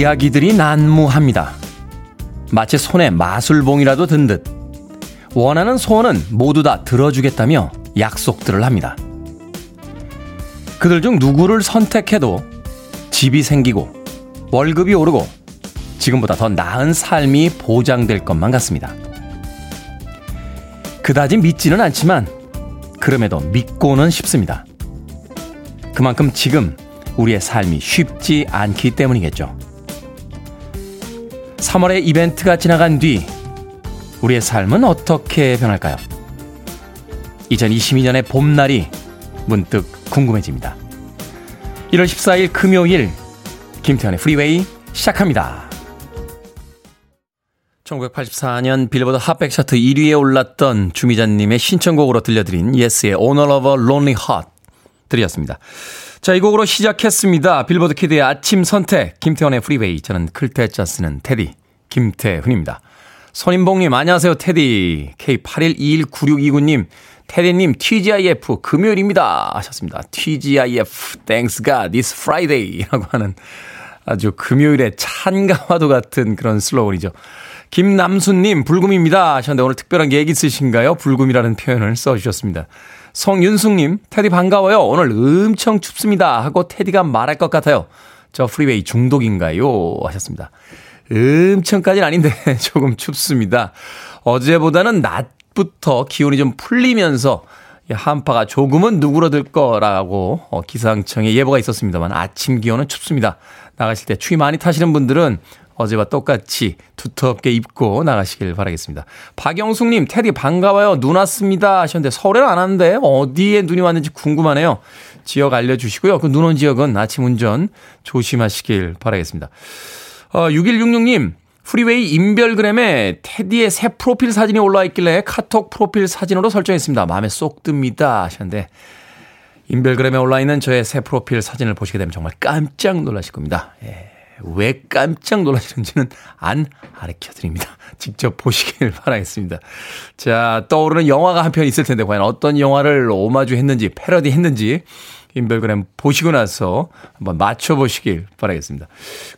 [0.00, 1.52] 이야기들이 난무합니다.
[2.52, 4.44] 마치 손에 마술봉이라도 든 듯
[5.34, 8.96] 원하는 소원은 모두 다 들어주겠다며 약속들을 합니다.
[10.78, 12.42] 그들 중 누구를 선택해도
[13.10, 13.92] 집이 생기고
[14.50, 15.28] 월급이 오르고
[15.98, 18.94] 지금보다 더 나은 삶이 보장될 것만 같습니다.
[21.02, 22.26] 그다지 믿지는 않지만
[23.00, 24.64] 그럼에도 믿고는 싶습니다.
[25.94, 26.74] 그만큼 지금
[27.18, 29.69] 우리의 삶이 쉽지 않기 때문이겠죠.
[31.60, 33.24] 3월의 이벤트가 지나간 뒤
[34.22, 35.96] 우리의 삶은 어떻게 변할까요?
[37.50, 38.88] 2022년의 봄날이
[39.46, 40.76] 문득 궁금해집니다.
[41.92, 43.10] 1월 14일 금요일
[43.82, 45.68] 김태훈의 프리웨이 시작합니다.
[47.84, 54.48] 1984년 빌보드 핫백 차트 1위에 올랐던 주미자님의 신청곡으로 들려드린 예스의 Owner of a Lonely Heart
[55.08, 55.58] 들으셨습니다.
[56.20, 57.64] 자, 이 곡으로 시작했습니다.
[57.64, 60.02] 빌보드 키드의 아침 선택, 김태훈의 프리웨이.
[60.02, 61.54] 저는 클 태 자 쓰는 테디,
[61.88, 62.82] 김태훈입니다.
[63.32, 65.14] 손인봉님, 안녕하세요, 테디.
[65.16, 66.84] K81219629님,
[67.26, 69.52] 테디님, TGIF, 금요일입니다.
[69.54, 70.02] 하셨습니다.
[70.10, 72.84] TGIF, thanks God, it's Friday.
[72.92, 73.34] 라고 하는
[74.04, 77.12] 아주 금요일의 찬가와도 같은 그런 슬로건이죠.
[77.70, 79.36] 김남수님, 불금입니다.
[79.36, 80.96] 하셨는데 오늘 특별한 계획 있으신가요?
[80.96, 82.66] 불금이라는 표현을 써주셨습니다.
[83.12, 84.80] 성윤숙님, 테디 반가워요.
[84.80, 86.42] 오늘 엄청 춥습니다.
[86.42, 87.86] 하고 테디가 말할 것 같아요.
[88.32, 89.96] 저 프리웨이 중독인가요?
[90.04, 90.50] 하셨습니다.
[91.10, 93.72] 엄청까지는 아닌데 조금 춥습니다.
[94.22, 97.44] 어제보다는 낮부터 기온이 좀 풀리면서
[97.90, 103.38] 한파가 조금은 누그러들 거라고 어, 기상청에 예보가 있었습니다만 아침 기온은 춥습니다.
[103.76, 105.38] 나가실 때 추위 많이 타시는 분들은
[105.80, 109.04] 어제와 똑같이 두텁게 입고 나가시길 바라겠습니다.
[109.36, 111.00] 박영숙님, 테디 반가워요.
[111.00, 111.80] 눈 왔습니다.
[111.80, 114.78] 하셨는데 서울에는 안 왔는데 어디에 눈이 왔는지 궁금하네요.
[115.24, 116.18] 지역 알려주시고요.
[116.18, 117.68] 그 눈 온 지역은 아침 운전
[118.02, 119.48] 조심하시길 바라겠습니다.
[120.32, 121.32] 어, 6166님,
[121.64, 127.06] 프리웨이 인별그램에 테디의 새 프로필 사진이 올라와 있길래 카톡 프로필 사진으로 설정했습니다.
[127.06, 128.24] 마음에 쏙 듭니다.
[128.24, 128.68] 하셨는데,
[129.68, 133.74] 인별그램에 올라 있는 저의 새 프로필 사진을 보시게 되면 정말 깜짝 놀라실 겁니다.
[133.84, 134.10] 예.
[134.42, 136.08] 왜 깜짝 놀라시는지는
[136.38, 137.76] 안 가르쳐 드립니다.
[137.98, 139.58] 직접 보시길 바라겠습니다.
[140.16, 144.82] 자, 떠오르는 영화가 한 편 있을 텐데, 과연 어떤 영화를 오마주 했는지, 패러디 했는지,
[145.34, 148.88] 인별그램 보시고 나서 한번 맞춰보시길 바라겠습니다.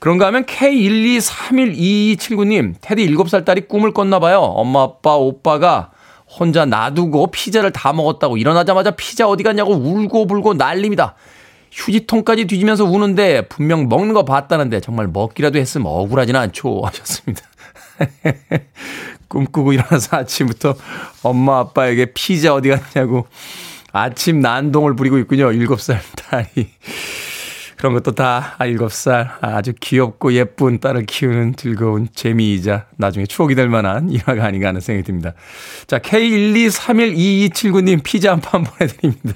[0.01, 4.41] 그런가 하면 K1231279님, 테디 7살 딸이 꿈을 꿨나 봐요.
[4.41, 5.91] 엄마, 아빠, 오빠가
[6.27, 11.15] 혼자 놔두고 피자를 다 먹었다고 일어나자마자 피자 어디 갔냐고 울고 불고 난립니다.
[11.73, 17.43] 휴지통까지 뒤지면서 우는데 분명 먹는 거 봤다는데 정말 먹기라도 했으면 억울하지는 않죠 하셨습니다.
[19.29, 20.75] 꿈꾸고 일어나서 아침부터
[21.23, 23.27] 엄마 아빠에게 피자 어디 갔냐고
[23.93, 25.51] 아침 난동을 부리고 있군요.
[25.51, 26.69] 7살 딸이.
[27.77, 34.09] 그런 것도 다 7살 아주 귀엽고 예쁜 딸을 키우는 즐거운 재미이자 나중에 추억이 될 만한
[34.09, 35.33] 일화가 아닌가 하는 생각이 듭니다.
[35.89, 39.35] 자, K123122279님 피자 한 판 보내드립니다.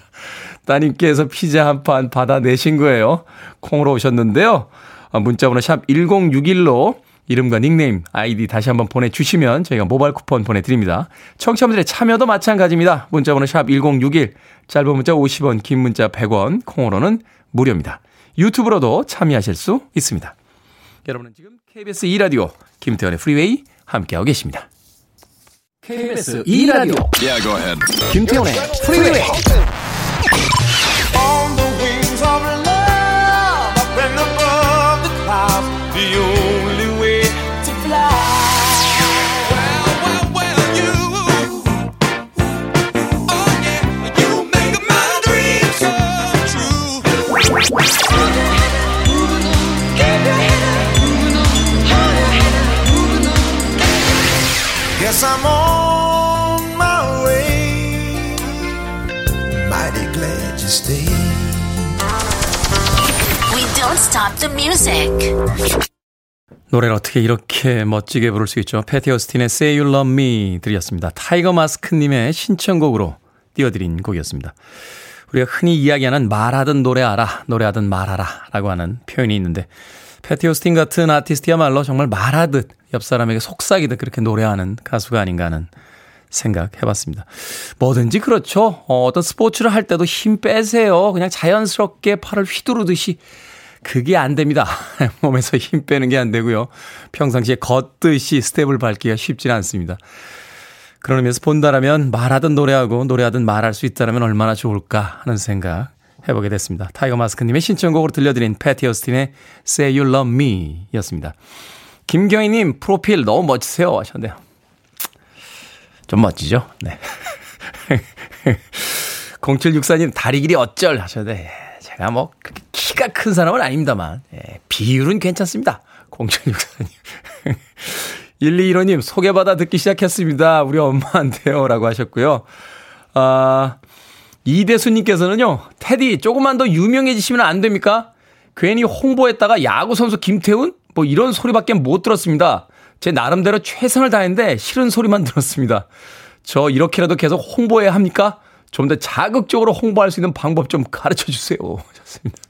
[0.67, 3.25] 따님께서 피자 한 판 받아내신 거예요.
[3.61, 4.69] 콩으로 오셨는데요.
[5.13, 6.97] 아, 문자번호 샵 1061로
[7.29, 11.09] 이름과 닉네임, 아이디 다시 한번 보내주시면 저희가 모바일 쿠폰 보내드립니다.
[11.39, 13.09] 청취자분들의 참여도 마찬가지입니다.
[13.11, 14.35] 문자번호 샵 1061,
[14.69, 18.01] 짧은 문자 50원, 긴 문자 100원, 콩으로는 무료입니다.
[18.39, 20.35] 유튜브로도 참여하실 수 있습니다.
[21.09, 22.51] 여러분은 지금 KBS 2라디오
[22.81, 24.69] 김태훈의 프리웨이 함께하고 계십니다.
[25.83, 27.79] KBS 2라디오 yeah,
[28.13, 28.53] 김태현의
[28.85, 29.23] 프리웨이
[55.01, 58.37] Yes, I'm on my way.
[59.71, 61.09] Mighty glad you stayed.
[63.55, 65.11] We don't stop the music.
[66.69, 68.83] 노래를 어떻게 이렇게 멋지게 부를 수 있죠?
[68.83, 71.09] 패티 오스틴의 Say You Love Me 들으셨습니다.
[71.15, 73.17] 타이거 마스크님의 신청곡으로
[73.55, 74.53] 띄워드린 곡이었습니다.
[75.37, 79.67] 우리가 흔히 이야기하는 말하듯 노래하라, 노래하듯 말하라 라고 하는 표현이 있는데
[80.23, 85.69] 패티 오스틴 같은 아티스트야말로 정말 말하듯 옆 사람에게 속삭이듯 그렇게 노래하는 가수가 아닌가 하는
[86.31, 87.27] 생각 해 봤습니다.
[87.79, 88.83] 뭐든지 그렇죠.
[88.89, 91.13] 어, 어떤 스포츠를 할 때도 힘 빼세요.
[91.13, 93.19] 그냥 자연스럽게 팔을 휘두르듯이
[93.83, 94.67] 그게 안 됩니다.
[95.21, 96.67] 몸에서 힘 빼는 게 안 되고요.
[97.13, 99.97] 평상시에 걷듯이 스텝을 밟기가 쉽지는 않습니다.
[101.01, 105.91] 그런 의미에서 본다라면 말하든 노래하고 노래하든 말할 수 있다면 얼마나 좋을까 하는 생각
[106.29, 106.89] 해보게 됐습니다.
[106.93, 109.33] 타이거 마스크님의 신청곡으로 들려드린 패티 오스틴의
[109.67, 111.35] Say You Love Me 였습니다.
[112.07, 113.97] 김경희님, 프로필 너무 멋지세요.
[113.99, 114.37] 하셨네요.
[116.07, 116.69] 좀 멋지죠?
[116.83, 116.99] 네.
[119.41, 121.51] 0764님, 다리 길이 어쩔 하셨네.
[121.81, 122.31] 제가 뭐,
[122.73, 125.83] 키가 큰 사람은 아닙니다만, 예, 비율은 괜찮습니다.
[126.11, 126.89] 0764님.
[128.43, 130.63] 1215님, 소개받아 듣기 시작했습니다.
[130.63, 131.67] 우리 엄마한테요.
[131.69, 132.43] 라고 하셨고요.
[133.15, 133.77] 아,
[134.45, 138.13] 이대수님께서는요, 테디, 조금만 더 유명해지시면 안 됩니까?
[138.57, 140.75] 괜히 홍보했다가 야구선수 김태훈?
[140.95, 142.69] 뭐 이런 소리밖에 못 들었습니다.
[143.01, 145.87] 제 나름대로 최선을 다했는데 싫은 소리만 들었습니다.
[146.43, 148.39] 저 이렇게라도 계속 홍보해야 합니까?
[148.71, 151.59] 좀 더 자극적으로 홍보할 수 있는 방법 좀 가르쳐 주세요.
[152.05, 152.43] 좋습니다.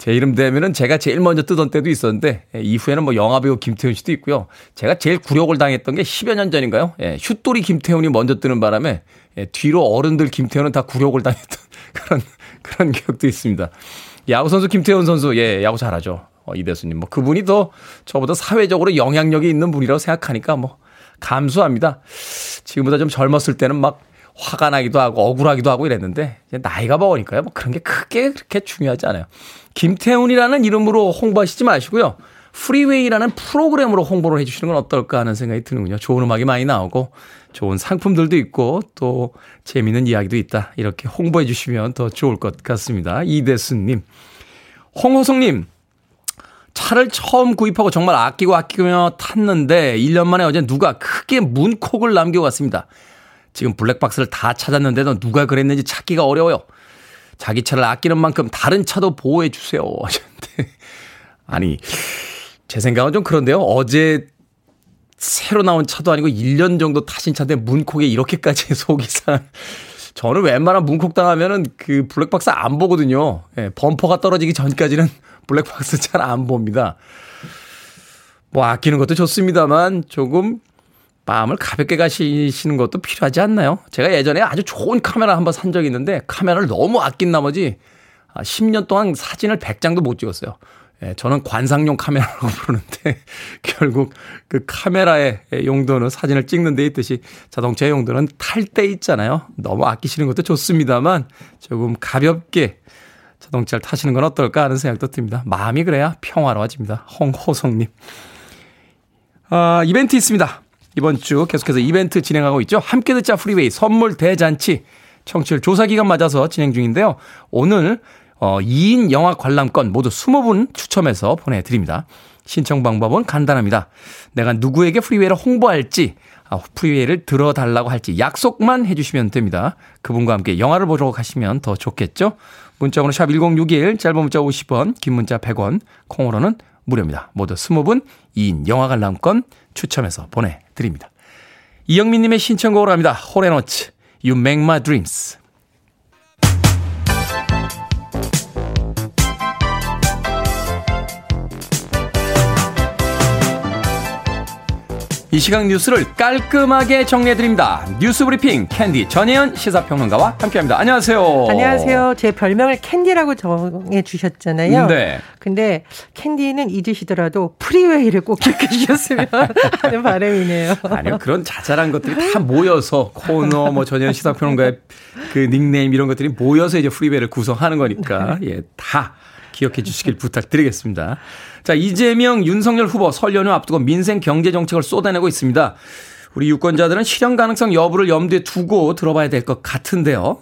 [0.00, 4.12] 제 이름 되면은 제가 제일 먼저 뜨던 때도 있었는데 예, 이후에는 뭐 영화배우 김태훈 씨도
[4.12, 4.46] 있고요.
[4.74, 6.94] 제가 제일 굴욕을 당했던 게 10여 년 전인가요?
[7.00, 9.02] 예, 슛돌이 김태훈이 먼저 뜨는 바람에
[9.36, 11.58] 예, 뒤로 어른들 김태훈은 다 굴욕을 당했던
[11.92, 12.22] 그런
[12.62, 13.68] 그런 기억도 있습니다.
[14.30, 16.26] 야구 선수 김태훈 선수 예, 야구 잘하죠.
[16.46, 17.70] 어, 이대수님 뭐 그분이 더
[18.06, 20.78] 저보다 사회적으로 영향력이 있는 분이라고 생각하니까 뭐
[21.20, 22.00] 감수합니다.
[22.64, 24.00] 지금보다 좀 젊었을 때는 막
[24.40, 27.42] 화가 나기도 하고 억울하기도 하고 이랬는데 나이가 먹으니까요.
[27.42, 29.24] 뭐 그런 게 크게 그렇게 중요하지 않아요.
[29.74, 32.16] 김태훈이라는 이름으로 홍보하시지 마시고요.
[32.52, 35.98] 프리웨이라는 프로그램으로 홍보를 해주시는 건 어떨까 하는 생각이 드는군요.
[35.98, 37.12] 좋은 음악이 많이 나오고
[37.52, 39.34] 좋은 상품들도 있고 또
[39.64, 40.72] 재미있는 이야기도 있다.
[40.76, 43.22] 이렇게 홍보해 주시면 더 좋을 것 같습니다.
[43.24, 44.02] 이대수님.
[45.02, 45.66] 홍호성님.
[46.72, 52.86] 차를 처음 구입하고 정말 아끼고 아끼며 탔는데 1년 만에 어제 누가 크게 문콕을 남겨놨습니다.
[53.52, 56.60] 지금 블랙박스를 다 찾았는데도 누가 그랬는지 찾기가 어려워요.
[57.38, 59.82] 자기 차를 아끼는 만큼 다른 차도 보호해 주세요.
[60.02, 60.70] 하셨는데.
[61.46, 61.78] 아니,
[62.68, 63.58] 제 생각은 좀 그런데요.
[63.58, 64.26] 어제
[65.16, 69.48] 새로 나온 차도 아니고 1년 정도 타신 차인데 문콕에 이렇게까지 속이 상.
[70.14, 73.44] 저는 웬만한 문콕 당하면은 그 블랙박스 안 보거든요.
[73.58, 75.08] 예, 범퍼가 떨어지기 전까지는
[75.46, 76.96] 블랙박스 잘 안 봅니다.
[78.50, 80.58] 뭐 아끼는 것도 좋습니다만 조금
[81.26, 83.78] 마음을 가볍게 가시는 것도 필요하지 않나요?
[83.90, 87.78] 제가 예전에 아주 좋은 카메라 한번 산 적이 있는데 카메라를 너무 아낀 나머지
[88.34, 90.56] 10년 동안 사진을 100장도 못 찍었어요.
[91.02, 93.18] 예, 저는 관상용 카메라라고 부르는데
[93.62, 94.12] 결국
[94.48, 99.46] 그 카메라의 용도는 사진을 찍는 데 있듯이 자동차의 용도는 탈 때 있잖아요.
[99.56, 101.28] 너무 아끼시는 것도 좋습니다만
[101.58, 102.80] 조금 가볍게
[103.38, 105.42] 자동차를 타시는 건 어떨까 하는 생각도 듭니다.
[105.46, 107.06] 마음이 그래야 평화로워집니다.
[107.18, 107.88] 홍호성님.
[109.48, 110.62] 아, 이벤트 있습니다.
[110.96, 112.78] 이번 주 계속해서 이벤트 진행하고 있죠.
[112.78, 114.84] 함께 듣자 프리웨이 선물 대잔치
[115.24, 117.16] 청취율 조사 기간 맞아서 진행 중인데요.
[117.50, 118.00] 오늘
[118.38, 122.06] 어 2인 영화 관람권 모두 20분 추첨해서 보내드립니다.
[122.46, 123.88] 신청 방법은 간단합니다.
[124.32, 126.16] 내가 누구에게 프리웨이를 홍보할지,
[126.48, 129.76] 아, 프리웨이를 들어달라고 할지 약속만 해주시면 됩니다.
[130.02, 132.32] 그분과 함께 영화를 보러 가시면 더 좋겠죠?
[132.78, 137.30] 문자번호 샵 1061, 짧은 문자 50원, 긴 문자 100원, 콩으로는 무료입니다.
[137.34, 138.02] 모두 20분
[138.36, 141.10] 2인 영화 관람권 추첨해서 보내드립니다.
[141.86, 143.12] 이영민님의 신청곡으로 합니다.
[143.12, 143.90] 홀 앤 오츠,
[144.24, 145.39] You Make My Dreams.
[155.32, 157.86] 이 시각 뉴스를 깔끔하게 정리해드립니다.
[158.00, 160.76] 뉴스 브리핑 캔디 전예현 시사평론가와 함께합니다.
[160.76, 161.46] 안녕하세요.
[161.48, 162.14] 안녕하세요.
[162.16, 164.88] 제 별명을 캔디라고 정해 주셨잖아요.
[164.88, 165.20] 네.
[165.38, 165.84] 근데
[166.14, 169.28] 캔디는 잊으시더라도 프리웨이를 꼭 기억해 주셨으면
[169.82, 170.74] 하는 바람이네요.
[170.82, 171.18] 아니요.
[171.20, 174.78] 그런 자잘한 것들이 다 모여서 코너 뭐 전혜연 시사평론가의
[175.32, 178.48] 그 닉네임 이런 것들이 모여서 이제 프리웨이를 구성하는 거니까 네.
[178.50, 179.14] 예, 다
[179.60, 181.18] 기억해 주시길 부탁드리겠습니다.
[181.62, 185.74] 자, 이재명, 윤석열 후보 설 연휴 앞두고 민생 경제 정책을 쏟아내고 있습니다.
[186.34, 190.38] 우리 유권자들은 실현 가능성 여부를 염두에 두고 들어봐야 될 것 같은데요.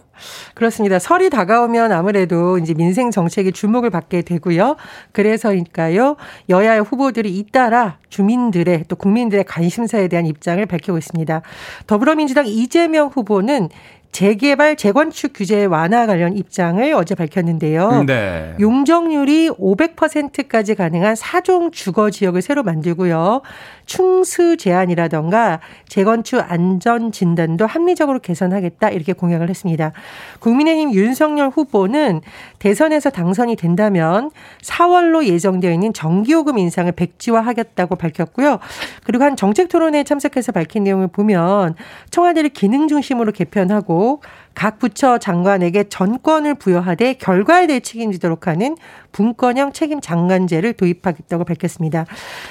[0.55, 0.99] 그렇습니다.
[0.99, 4.77] 설이 다가오면 아무래도 이제 민생 정책에 주목을 받게 되고요.
[5.13, 6.17] 그래서니까요.
[6.49, 11.43] 여야의 후보들이 잇따라 주민들의 또 국민들의 관심사에 대한 입장을 밝히고 있습니다.
[11.87, 13.69] 더불어민주당 이재명 후보는
[14.13, 18.05] 재개발, 재건축 규제 완화 관련 입장을 어제 밝혔는데요.
[18.05, 18.55] 네.
[18.59, 23.43] 용적률이 500%까지 가능한 4종 주거 지역을 새로 만들고요.
[23.87, 29.93] 충수 제한이라던가 재건축 안전 진단도 합리적으로 개선하겠다 이렇게 공약을 했습니다.
[30.41, 32.21] 국민의힘 윤석열 후보는
[32.59, 34.31] 대선에서 당선이 된다면
[34.63, 38.59] 4월로 예정되어 있는 전기요금 인상을 백지화하겠다고 밝혔고요.
[39.05, 41.75] 그리고 한 정책 토론회에 참석해서 밝힌 내용을 보면
[42.11, 44.23] 청와대를 기능 중심으로 개편하고 계속
[44.59, 48.77] 각 부처 장관에게 전권을 부여하되 결과에 대해 책임지도록 하는
[49.13, 52.07] 분권형 책임 장관제를 도입하겠다고 밝혔습니다.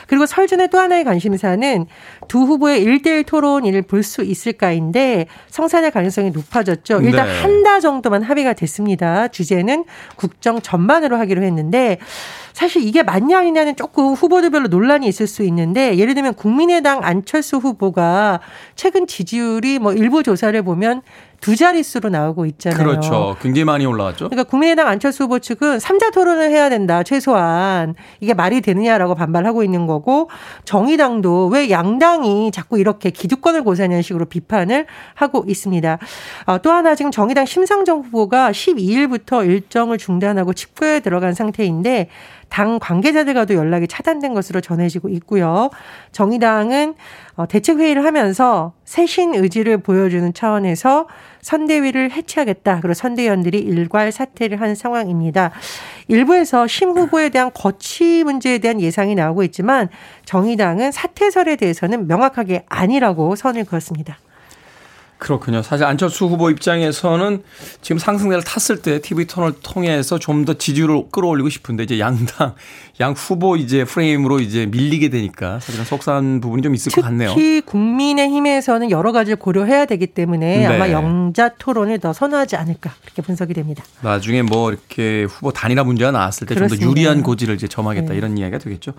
[0.08, 1.86] 그리고 설전의 또 하나의 관심사는
[2.30, 7.02] 두 후보의 1대1 토론을 볼 수 있을까인데 성산의 가능성이 높아졌죠.
[7.02, 7.42] 일단 네.
[7.42, 9.28] 한달 정도만 합의가 됐습니다.
[9.28, 9.84] 주제는
[10.16, 11.98] 국정 전반으로 하기로 했는데
[12.54, 18.40] 사실 이게 맞냐 아니냐는 조금 후보들별로 논란이 있을 수 있는데 예를 들면 국민의당 안철수 후보가
[18.76, 21.02] 최근 지지율이 뭐 일부 조사를 보면
[21.40, 22.77] 두 자릿수 로 나오고 있잖아요.
[22.77, 23.36] 그렇죠.
[23.42, 24.30] 굉장히 많이 올라왔죠.
[24.30, 27.04] 그러니까 국민의당 안철수 후보 측은 3자 토론을 해야 된다.
[27.04, 30.30] 최소한 이게 말이 되느냐라고 반발하고 있는 거고
[30.66, 34.86] 정의당도 왜 양당이 자꾸 이렇게 기득권을 고사하는 식으로 비판을
[35.16, 35.98] 하고 있습니다.
[36.46, 42.10] 어, 또 하나 지금 정의당 심상정 후보가 12일부터 일정을 중단하고 집회에 들어간 상태인데
[42.50, 45.70] 당 관계자들과도 연락이 차단된 것으로 전해지고 있고요.
[46.12, 46.96] 정의당은
[47.36, 51.08] 어, 대책회의를 하면서 새신 의지를 보여주는 차원에서
[51.42, 52.80] 선대위를 해체하겠다.
[52.82, 55.51] 그리고 선대위원들이 일괄 사퇴를 한 상황입니다.
[56.08, 59.89] 일부에서 심 후보에 대한 거취 문제에 대한 예상이 나오고 있지만
[60.25, 64.18] 정의당은 사퇴설에 대해서는 명확하게 아니라고 선을 그었습니다.
[65.19, 65.63] 그렇군요.
[65.63, 67.41] 사실 안철수 후보 입장에서는
[67.81, 72.53] 지금 상승세를 탔을 때 TV 터널 통해서 좀 더 지지율을 끌어올리고 싶은데 이제 양당
[73.00, 77.29] 양 후보 이제 프레임으로 이제 밀리게 되니까 사실은 속상한 부분이 좀 있을 것 같네요.
[77.29, 80.65] 특히 국민의힘에서는 여러 가지를 고려해야 되기 때문에 네.
[80.67, 83.83] 아마 영자 토론을 더 선호하지 않을까 그렇게 분석이 됩니다.
[84.01, 88.17] 나중에 뭐 이렇게 후보 단일화 문제가 나왔을 때 좀 더 유리한 고지를 이제 점하겠다 네.
[88.17, 88.93] 이런 이야기가 되겠죠.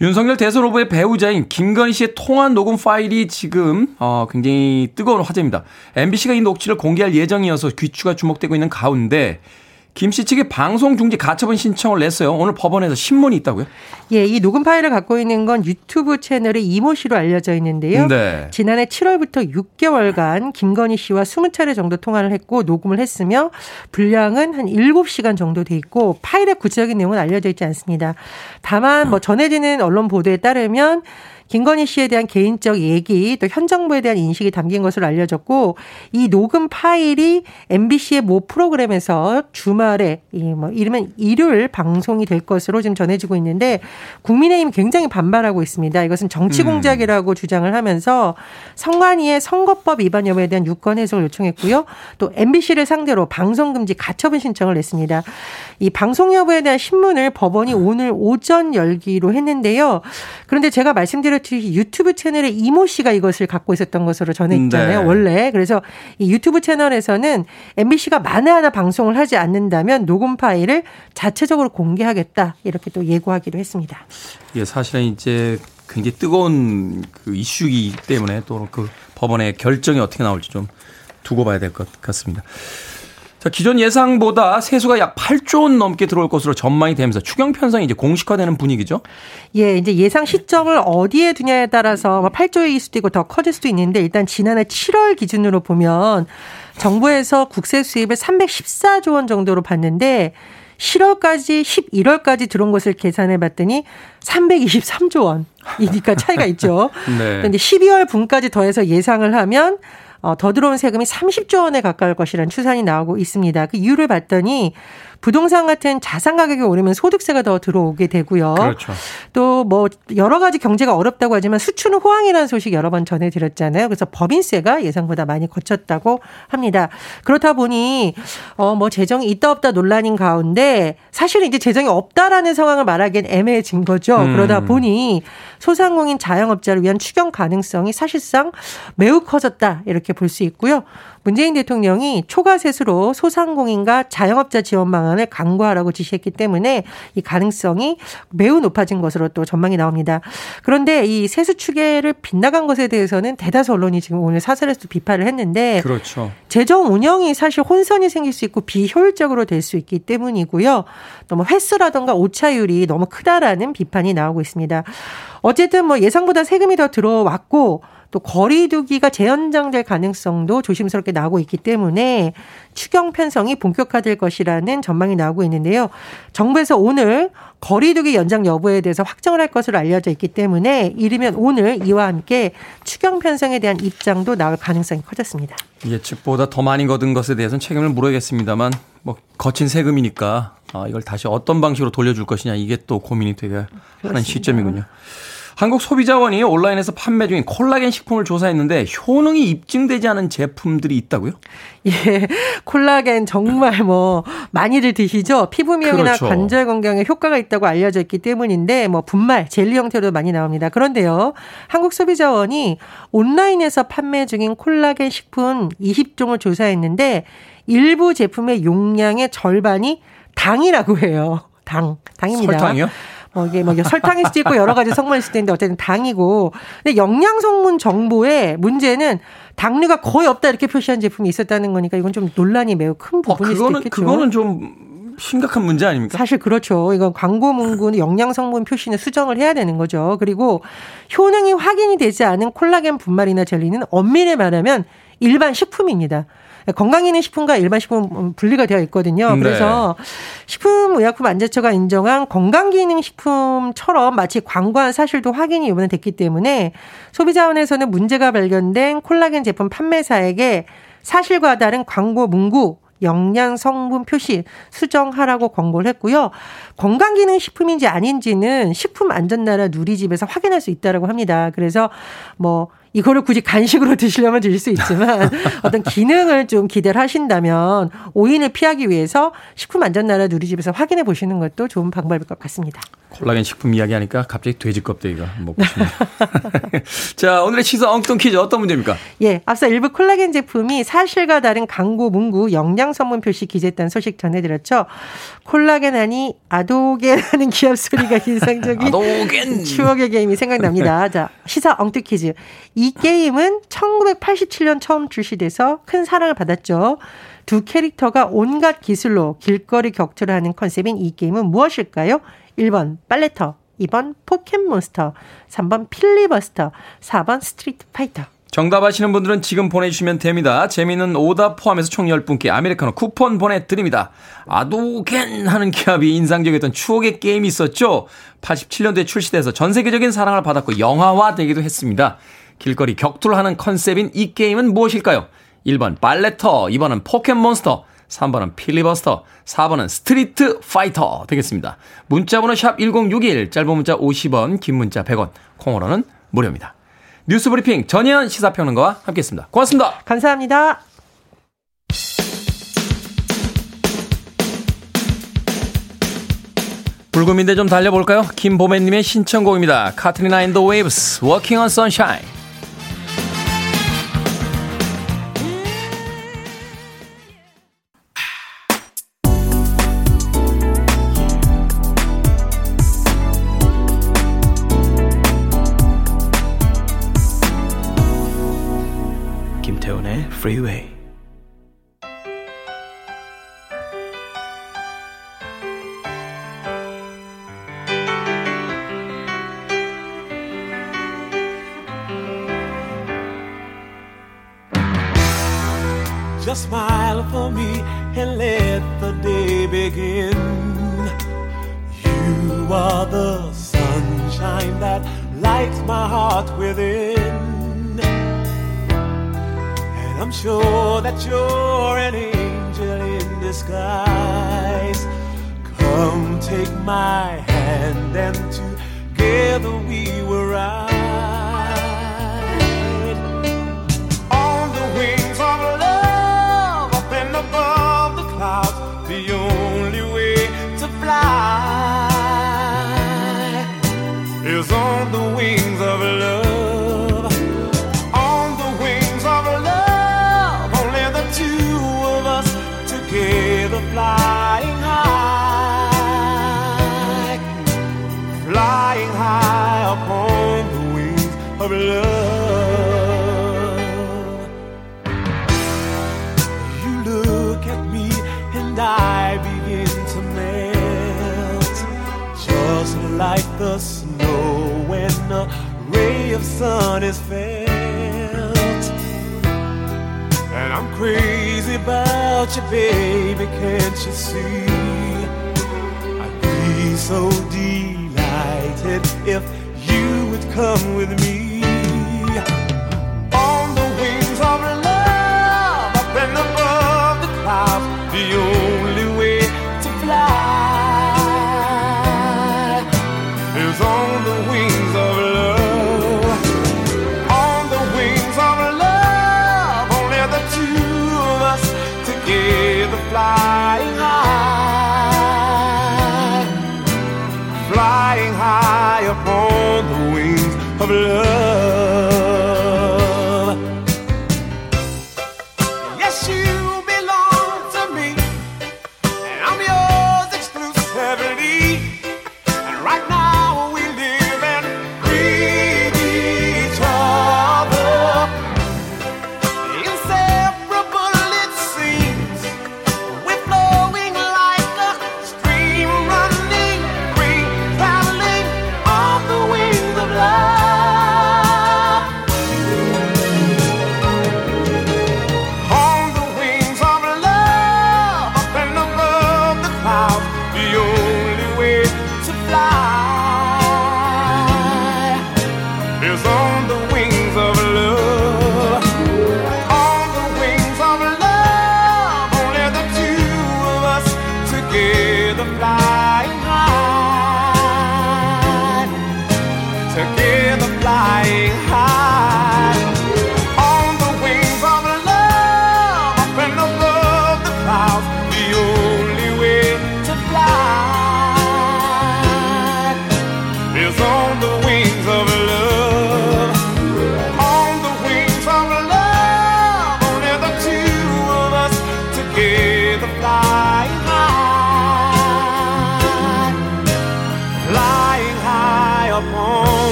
[0.00, 5.62] 윤석열 대선 후보의 배우자인 김건희 씨의 통화 녹음 파일이 지금 어, 굉장히 뜨거운 화제입니다.
[5.94, 9.40] MBC가 이 녹취를 공개할 예정이어서 귀추가 주목되고 있는 가운데
[9.94, 12.34] 김씨 측이 방송 중지 가처분 신청을 냈어요.
[12.34, 13.66] 오늘 법원에서 신문이 있다고요?
[14.12, 18.08] 예, 이 녹음 파일을 갖고 있는 건 유튜브 채널의 이모 씨로 알려져 있는데요.
[18.08, 18.48] 네.
[18.50, 23.50] 지난해 7월부터 6개월간 김건희 씨와 20차례 정도 통화를 했고 녹음을 했으며
[23.92, 28.16] 분량은 한 7시간 정도 돼 있고 파일의 구체적인 내용은 알려져 있지 않습니다.
[28.62, 31.02] 다만 뭐 전해지는 언론 보도에 따르면
[31.48, 35.76] 김건희 씨에 대한 개인적 얘기 또 현 정부에 대한 인식이 담긴 것으로 알려졌고
[36.12, 43.36] 이 녹음 파일이 MBC의 모 프로그램에서 주말에 이뭐 이르면 일요일 방송이 될 것으로 지금 전해지고
[43.36, 43.80] 있는데
[44.22, 46.02] 국민의힘이 굉장히 반발하고 있습니다.
[46.02, 46.66] 이것은 정치 음.
[46.66, 47.34] 공작이라고 음.
[47.34, 48.34] 주장을 하면서
[48.74, 51.84] 성관위의 선거법 위반 여부에 대한 유권 해석을 요청했고요.
[52.18, 55.22] 또 MBC를 상대로 방송 금지 가처분 신청을 냈습니다.
[55.78, 60.00] 이 방송 여부에 대한 신문을 법원이 오늘 오전 열기로 했는데요.
[60.46, 65.00] 그런데 제가 말씀드 렸듯이 유튜브 채널에 이모 씨가 이것을 갖고 있었던 것으로 전해있잖아요.
[65.00, 65.06] 네.
[65.06, 65.50] 원래.
[65.50, 65.82] 그래서
[66.18, 67.44] 이 유튜브 채널에서는
[67.76, 70.82] MBC가 만에 하나 방송을 하지 않는다면 녹음 파일을
[71.14, 72.56] 자체적으로 공개하겠다.
[72.64, 74.06] 이렇게 또 예고하기로 했습니다.
[74.56, 80.66] 예, 사실은 이제 굉장히 뜨거운 그 이슈이기 때문에 또 그 법원의 결정이 어떻게 나올지 좀
[81.22, 82.42] 두고 봐야 될 것 같습니다.
[83.44, 87.92] 자, 기존 예상보다 세수가 약 8조 원 넘게 들어올 것으로 전망이 되면서 추경 편성이 이제
[87.92, 89.02] 공식화되는 분위기죠.
[89.56, 94.00] 예, 이제 예상 시점을 어디에 두냐에 따라서 8조일 뭐 수도 있고 더 커질 수도 있는데
[94.00, 96.24] 일단 지난해 7월 기준으로 보면
[96.78, 100.32] 정부에서 국세 수입을 314조 원 정도로 봤는데
[100.78, 101.60] 7월까지
[101.92, 103.84] 11월까지 들어온 것을 계산해 봤더니
[104.20, 105.44] 323조
[105.78, 106.88] 원이니까 차이가 있죠.
[107.18, 107.36] 네.
[107.36, 109.76] 그런데 12월 분까지 더해서 예상을 하면
[110.24, 113.66] 어, 더 들어온 세금이 30조 원에 가까울 것이라는 추산이 나오고 있습니다.
[113.66, 114.72] 그 이유를 봤더니
[115.24, 118.54] 부동산 같은 자산 가격이 오르면 소득세가 더 들어오게 되고요.
[118.58, 118.92] 그렇죠.
[119.32, 123.88] 또 뭐 여러 가지 경제가 어렵다고 하지만 수출은 호황이라는 소식 여러 번 전해드렸잖아요.
[123.88, 126.90] 그래서 법인세가 예상보다 많이 거쳤다고 합니다.
[127.24, 128.14] 그렇다 보니
[128.58, 134.16] 어 뭐 재정이 있다 없다 논란인 가운데 사실은 이제 재정이 없다라는 상황을 말하기엔 애매해진 거죠.
[134.18, 134.34] 음.
[134.34, 135.22] 그러다 보니
[135.58, 138.52] 소상공인 자영업자를 위한 추경 가능성이 사실상
[138.96, 140.82] 매우 커졌다 이렇게 볼 수 있고요.
[141.24, 146.84] 문재인 대통령이 초과 세수로 소상공인과 자영업자 지원 방안을 강구하라고 지시했기 때문에
[147.16, 147.98] 이 가능성이
[148.30, 150.20] 매우 높아진 것으로 또 전망이 나옵니다.
[150.62, 156.30] 그런데 이 세수 추계를 빗나간 것에 대해서는 대다수 언론이 지금 오늘 사설에서 비판을 했는데 그렇죠.
[156.48, 160.84] 재정 운영이 사실 혼선이 생길 수 있고 비효율적으로 될 수 있기 때문이고요.
[161.26, 164.84] 너무 횟수라던가 오차율이 너무 크다라는 비판이 나오고 있습니다.
[165.40, 167.82] 어쨌든 뭐 예상보다 세금이 더 들어왔고
[168.14, 172.32] 또 거리두기가 재연장될 가능성도 조심스럽게 나오고 있기 때문에
[172.72, 175.90] 추경 편성이 본격화될 것이라는 전망이 나오고 있는데요.
[176.32, 182.06] 정부에서 오늘 거리두기 연장 여부에 대해서 확정을 할 것으로 알려져 있기 때문에 이르면 오늘 이와
[182.06, 182.52] 함께
[182.84, 185.56] 추경 편성에 대한 입장도 나올 가능성이 커졌습니다.
[185.84, 188.70] 예측보다 더 많이 거둔 것에 대해서는 책임을 물어야겠습니다만
[189.02, 193.66] 뭐 거친 세금이니까 아, 이걸 다시 어떤 방식으로 돌려줄 것이냐 이게 또 고민이 되게
[194.02, 194.84] 하는 시점이군요.
[195.56, 201.32] 한국 소비자원이 온라인에서 판매 중인 콜라겐 식품을 조사했는데 효능이 입증되지 않은 제품들이 있다고요?
[201.86, 202.26] 예,
[202.64, 205.48] 콜라겐 정말 뭐 많이들 드시죠.
[205.50, 206.26] 피부 미용이나 그렇죠.
[206.26, 210.68] 관절 건강에 효과가 있다고 알려져 있기 때문인데 뭐 분말, 젤리 형태로 많이 나옵니다.
[210.68, 211.34] 그런데요,
[211.68, 212.78] 한국 소비자원이
[213.12, 217.24] 온라인에서 판매 중인 콜라겐 식품 20종을 조사했는데
[217.66, 220.02] 일부 제품의 용량의 절반이
[220.34, 221.42] 당이라고 해요.
[221.64, 222.58] 당, 당입니다.
[222.58, 222.88] 설탕이요?
[223.34, 226.52] 뭐 이게 뭐 설탕일 수도 있고 여러 가지 성분일 수도 있는데 어쨌든 당이고.
[226.82, 229.18] 근데 영양 성분 정보에 문제는
[229.56, 233.54] 당류가 거의 없다 이렇게 표시한 제품이 있었다는 거니까 이건 좀 논란이 매우 큰 부분일 어,
[233.54, 234.02] 그거는, 수도 있겠죠.
[234.02, 234.74] 그거는 좀
[235.18, 236.16] 심각한 문제 아닙니까?
[236.16, 236.92] 사실 그렇죠.
[236.92, 240.16] 이건 광고 문구는 영양 성분 표시는 수정을 해야 되는 거죠.
[240.18, 240.62] 그리고
[241.16, 244.84] 효능이 확인이 되지 않은 콜라겐 분말이나 젤리는 엄밀히 말하면
[245.20, 246.26] 일반 식품입니다.
[246.72, 249.34] 건강기능식품과 일반 식품 분리가 되어 있거든요.
[249.34, 249.40] 네.
[249.40, 250.04] 그래서 네.
[250.46, 256.72] 식품의약품안전처가 인정한 건강기능식품처럼 마치 광고한 사실도 확인이 이번에 됐기 때문에
[257.12, 260.66] 소비자원에서는 문제가 발견된 콜라겐 제품 판매사에게
[261.02, 266.30] 사실과 다른 광고 문구 영양 성분 표시 수정하라고 권고를 했고요.
[266.76, 271.50] 건강기능식품인지 아닌지는 식품안전나라 누리집에서 확인할 수 있다라고 합니다.
[271.54, 271.90] 그래서
[272.36, 275.28] 뭐 이거를 굳이 간식으로 드시려면 드실 수 있지만
[275.62, 281.68] 어떤 기능을 좀 기대를 하신다면 오인을 피하기 위해서 식품 안전 나라 누리집에서 확인해 보시는 것도
[281.68, 282.80] 좋은 방법일 것 같습니다.
[283.18, 285.88] 콜라겐 식품 이야기하니까 갑자기 돼지 껍데기가 먹고 싶네요.
[287.16, 288.96] 자, 오늘의 시사 엉뚱 퀴즈 어떤 문제입니까?
[289.22, 294.86] 예, 앞서 일부 콜라겐 제품이 사실과 다른 광고 문구 영양 성분 표시 기재했다는 소식 전해드렸죠.
[295.44, 299.64] 콜라겐 아니 아도겐 하는 기합 소리가 인상적인 아도겐.
[299.64, 301.08] 추억의 게임이 생각납니다.
[301.08, 302.32] 자, 시사 엉뚱 퀴즈.
[302.74, 306.98] 이 게임은 1987년 처음 출시돼서 큰 사랑을 받았죠.
[307.46, 312.20] 두 캐릭터가 온갖 기술로 길거리 격투를 하는 컨셉인 이 게임은 무엇일까요?
[312.58, 315.14] 1번 빨래터, 2번 포켓몬스터,
[315.50, 318.24] 3번 필리버스터, 4번 스트리트 파이터.
[318.54, 320.68] 정답 아시는 분들은 지금 보내주시면 됩니다.
[320.68, 324.12] 재미있는 오답 포함해서 총 10분께 아메리카노 쿠폰 보내드립니다.
[324.46, 328.06] 아도겐 하는 기합이 인상적이었던 추억의 게임이 있었죠.
[328.42, 332.18] 87년도에 출시돼서 전 세계적인 사랑을 받았고 영화화 되기도 했습니다.
[332.60, 335.26] 길거리 격투를 하는 컨셉인 이 게임은 무엇일까요?
[335.66, 341.76] 1번 빨래터, 2번은 포켓몬스터, 3번은 필리버스터, 4번은 스트리트 파이터 되겠습니다.
[342.06, 346.74] 문자번호 샵 1061, 짧은 문자 50원, 긴 문자 100원, 콩으로는 무료입니다.
[347.26, 349.48] 뉴스 브리핑 전예현 시사평론가와 함께했습니다.
[349.50, 350.00] 고맙습니다.
[350.04, 350.80] 감사합니다.
[357.10, 358.22] 불금인데 좀 달려볼까요?
[358.34, 359.92] 김보배님의 신청곡입니다.
[359.94, 362.33] 카트리나 앤더 웨이브스, Walking on Sunshine.
[380.44, 380.93] Freeway.
[466.64, 468.84] Sun is felt.
[470.60, 474.64] And I'm crazy about you, baby, can't you see?
[476.22, 477.20] I'd be so
[477.60, 479.02] delighted
[479.36, 479.44] if
[479.88, 481.38] you would come with me.
[483.48, 488.63] On the wings of love, up and above the clouds, the only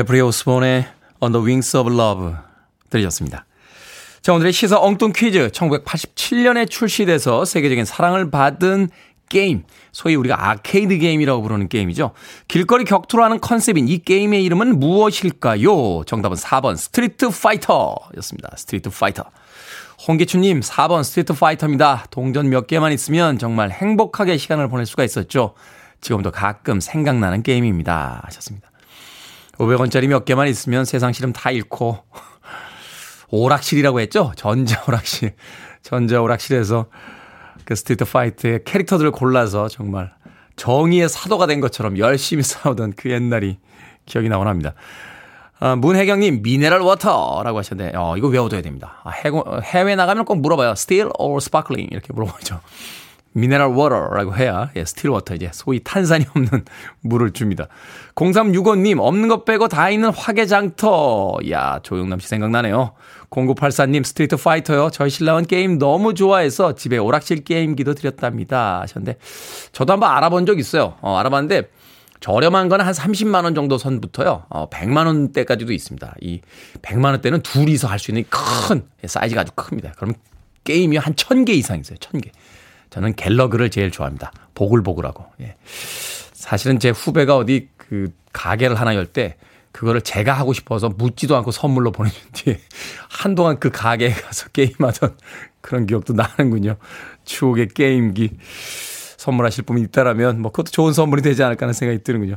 [0.00, 0.86] 제프리 오스본의
[1.20, 2.32] On the Wings of Love
[2.88, 3.44] 들으셨습니다.
[4.22, 5.50] 자, 오늘의 시사 엉뚱 퀴즈.
[5.50, 8.88] 1987년에 출시돼서 세계적인 사랑을 받은
[9.28, 9.64] 게임.
[9.92, 12.12] 소위 우리가 아케이드 게임이라고 부르는 게임이죠.
[12.48, 16.04] 길거리 격투로 하는 컨셉인 이 게임의 이름은 무엇일까요?
[16.06, 18.56] 정답은 4번 스트리트 파이터였습니다.
[18.56, 19.24] 스트리트 파이터.
[20.08, 22.06] 홍기춘님 4번 스트리트 파이터입니다.
[22.10, 25.52] 동전 몇 개만 있으면 정말 행복하게 시간을 보낼 수가 있었죠.
[26.00, 28.22] 지금도 가끔 생각나는 게임입니다.
[28.24, 28.69] 하셨습니다.
[29.60, 31.98] 500원짜리 몇 개만 있으면 세상 시름 다 잊고
[33.28, 34.32] 오락실이라고 했죠?
[34.36, 35.34] 전자오락실.
[35.82, 36.86] 전자오락실에서
[37.64, 40.12] 그 Street Fighter의 캐릭터들을 골라서 정말
[40.56, 43.58] 정의의 사도가 된 것처럼 열심히 싸우던 그 옛날이
[44.06, 44.74] 기억이 나곤 합니다.
[45.58, 49.02] 아, 문혜경님, 미네랄 워터라고 하셨는데, 어, 이거 외워둬야 됩니다.
[49.04, 49.10] 아,
[49.62, 50.70] 해외 나가면 꼭 물어봐요.
[50.70, 51.92] Still or sparkling?
[51.92, 52.60] 이렇게 물어보죠.
[53.32, 56.64] 미네랄 워터라고 해야, 예, still water, 이제 소위 탄산이 없는
[57.00, 57.68] 물을 줍니다.
[58.16, 61.38] 0365님, 없는 것 빼고 다 있는 화개장터.
[61.50, 62.92] 야, 조영남 씨 생각나네요.
[63.30, 64.90] 0984님, Street Fighter요.
[64.92, 68.80] 저희 신랑은 게임 너무 좋아해서 집에 오락실 게임기도 들였답니다.
[68.82, 69.18] 하셨는데,
[69.72, 70.96] 저도 한번 알아본 적 있어요.
[71.00, 71.70] 어, 알아봤는데,
[72.18, 74.44] 저렴한 건 한 30만 원 정도 선부터요.
[74.50, 76.16] 어, 100만 원대까지도 있습니다.
[76.20, 76.40] 이
[76.82, 79.92] 100만 원대는 둘이서 할 수 있는 큰 사이즈가 아주 큽니다.
[79.96, 80.14] 그럼
[80.64, 81.96] 게임이 한 1000개 이상 있어요.
[81.96, 82.28] 1000개.
[82.90, 84.32] 저는 갤러그를 제일 좋아합니다.
[84.54, 85.24] 보글보글하고.
[85.42, 85.56] 예.
[86.32, 89.36] 사실은 제 후배가 어디 그 가게를 하나 열 때
[89.72, 92.60] 그거를 제가 하고 싶어서 묻지도 않고 선물로 보내준 뒤에
[93.08, 95.16] 한동안 그 가게에 가서 게임하던
[95.60, 96.76] 그런 기억도 나는군요.
[97.24, 98.30] 추억의 게임기.
[99.16, 102.36] 선물하실 분이 있다라면 뭐 그것도 좋은 선물이 되지 않을까 하는 생각이 드는군요.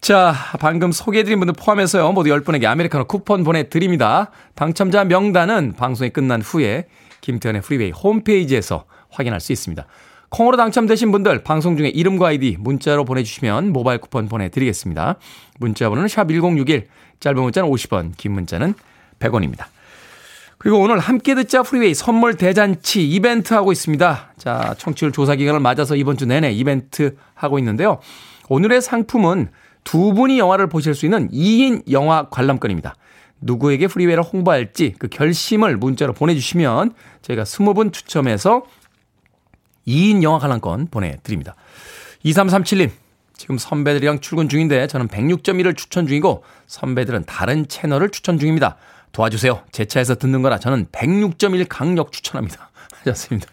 [0.00, 4.32] 자, 방금 소개해드린 분들 포함해서요, 모두 10분에게 아메리카노 쿠폰 보내드립니다.
[4.56, 6.88] 당첨자 명단은 방송이 끝난 후에
[7.20, 9.86] 김태훈의 프리웨이 홈페이지에서 확인할 수 있습니다.
[10.30, 15.16] 콩으로 당첨되신 분들 방송 중에 이름과 아이디 문자로 보내주시면 모바일 쿠폰 보내드리겠습니다.
[15.58, 16.86] 문자 번호는 샵1061,
[17.20, 18.74] 짧은 문자는 50원, 긴 문자는
[19.18, 19.66] 100원입니다.
[20.56, 24.32] 그리고 오늘 함께 듣자 프리웨이 선물 대잔치 이벤트 하고 있습니다.
[24.38, 27.98] 자, 청취율 조사 기간을 맞아서 이번 주 내내 이벤트 하고 있는데요.
[28.48, 29.48] 오늘의 상품은
[29.84, 32.94] 두 분이 영화를 보실 수 있는 2인 영화 관람권입니다.
[33.40, 38.62] 누구에게 프리웨이를 홍보할지 그 결심을 문자로 보내주시면 저희가 20분 추첨해서
[39.86, 41.54] 2인 영화 관람권 보내드립니다.
[42.24, 42.90] 2337님,
[43.36, 48.76] 지금 선배들이랑 출근 중인데 저는 106.1을 추천 중이고 선배들은 다른 채널을 추천 중입니다.
[49.12, 49.62] 도와주세요.
[49.72, 52.70] 제 차에서 듣는 거라 저는 106.1 강력 추천합니다.
[53.04, 53.48] 하셨습니다.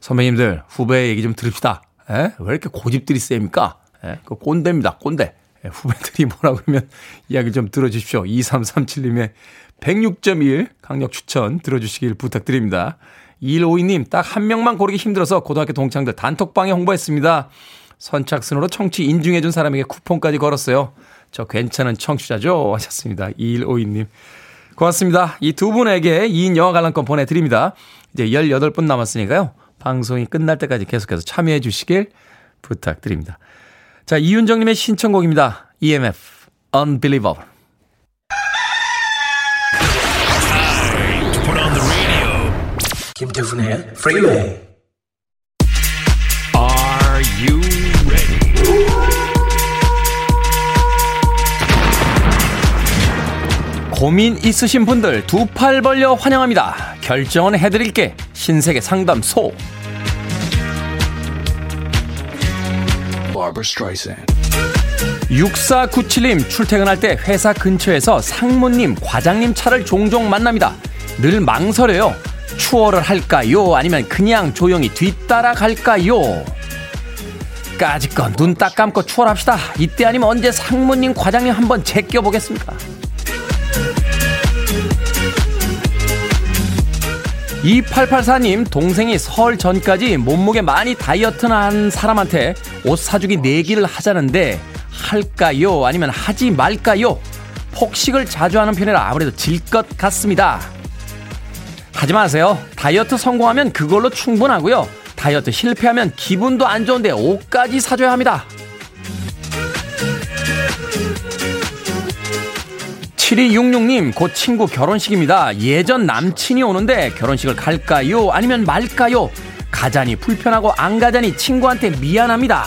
[0.00, 1.82] 선배님들, 후배 얘기 좀 들읍시다.
[2.10, 2.32] 에?
[2.38, 3.78] 왜 이렇게 고집들이 셉니까?
[4.04, 4.18] 에?
[4.24, 4.98] 그 꼰대입니다.
[4.98, 5.34] 꼰대.
[5.64, 6.88] 에, 후배들이 뭐라 그러면
[7.28, 8.22] 이야기 좀 들어주십시오.
[8.22, 9.30] 2337님의
[9.80, 12.98] 106.1 강력 추천 들어주시길 부탁드립니다.
[13.42, 17.48] 2152님, 딱 한 명만 고르기 힘들어서 고등학교 동창들 단톡방에 홍보했습니다.
[17.98, 20.92] 선착순으로 청취 인증해준 사람에게 쿠폰까지 걸었어요.
[21.30, 22.72] 저 괜찮은 청취자죠?
[22.74, 23.30] 하셨습니다.
[23.30, 24.06] 2152님.
[24.76, 25.36] 고맙습니다.
[25.40, 27.74] 이 두 분에게 2인 영화 관람권 보내드립니다.
[28.14, 29.52] 이제 18분 남았으니까요.
[29.78, 32.10] 방송이 끝날 때까지 계속해서 참여해 주시길
[32.62, 33.38] 부탁드립니다.
[34.06, 35.74] 자, 이윤정님의 신청곡입니다.
[35.80, 36.18] EMF,
[36.74, 37.51] Unbelievable.
[43.26, 44.58] 김태훈의 Freeway.
[46.56, 47.60] Are you
[48.10, 49.42] ready?
[53.90, 56.96] 고민 있으신 분들 두 팔 벌려 환영합니다.
[57.00, 58.16] 결정은 해드릴게.
[58.32, 59.52] 신세계 상담소.
[63.32, 64.26] Barbara Streisand.
[65.30, 70.74] 6497님 출퇴근할 때 회사 근처에서 상무님, 과장님 차를 종종 만납니다.
[71.20, 72.14] 늘 망설여요.
[72.56, 73.74] 추월을 할까요?
[73.74, 76.44] 아니면 그냥 조용히 뒤따라 갈까요?
[77.78, 79.56] 까짓건 눈 딱 감고 추월합시다.
[79.78, 82.74] 이때 아니면 언제 상무님, 과장님 한번 제껴보겠습니까?
[87.62, 94.60] 2884님, 동생이 설 전까지 몸무게 많이 다이어트나 한 사람한테 옷 사주기 내기를 하자는데,
[94.90, 95.84] 할까요?
[95.86, 97.18] 아니면 하지 말까요?
[97.72, 100.60] 폭식을 자주 하는 편이라 아무래도 질 것 같습니다.
[102.02, 102.58] 하지 마세요.
[102.74, 104.88] 다이어트 성공하면 그걸로 충분하고요.
[105.14, 108.44] 다이어트 실패하면 기분도 안 좋은데 옷까지 사줘야 합니다.
[113.14, 115.56] 7266님, 곧 친구 결혼식입니다.
[115.58, 118.32] 예전 남친이 오는데 결혼식을 갈까요?
[118.32, 119.30] 아니면 말까요?
[119.70, 122.66] 가자니 불편하고 안 가자니 친구한테 미안합니다.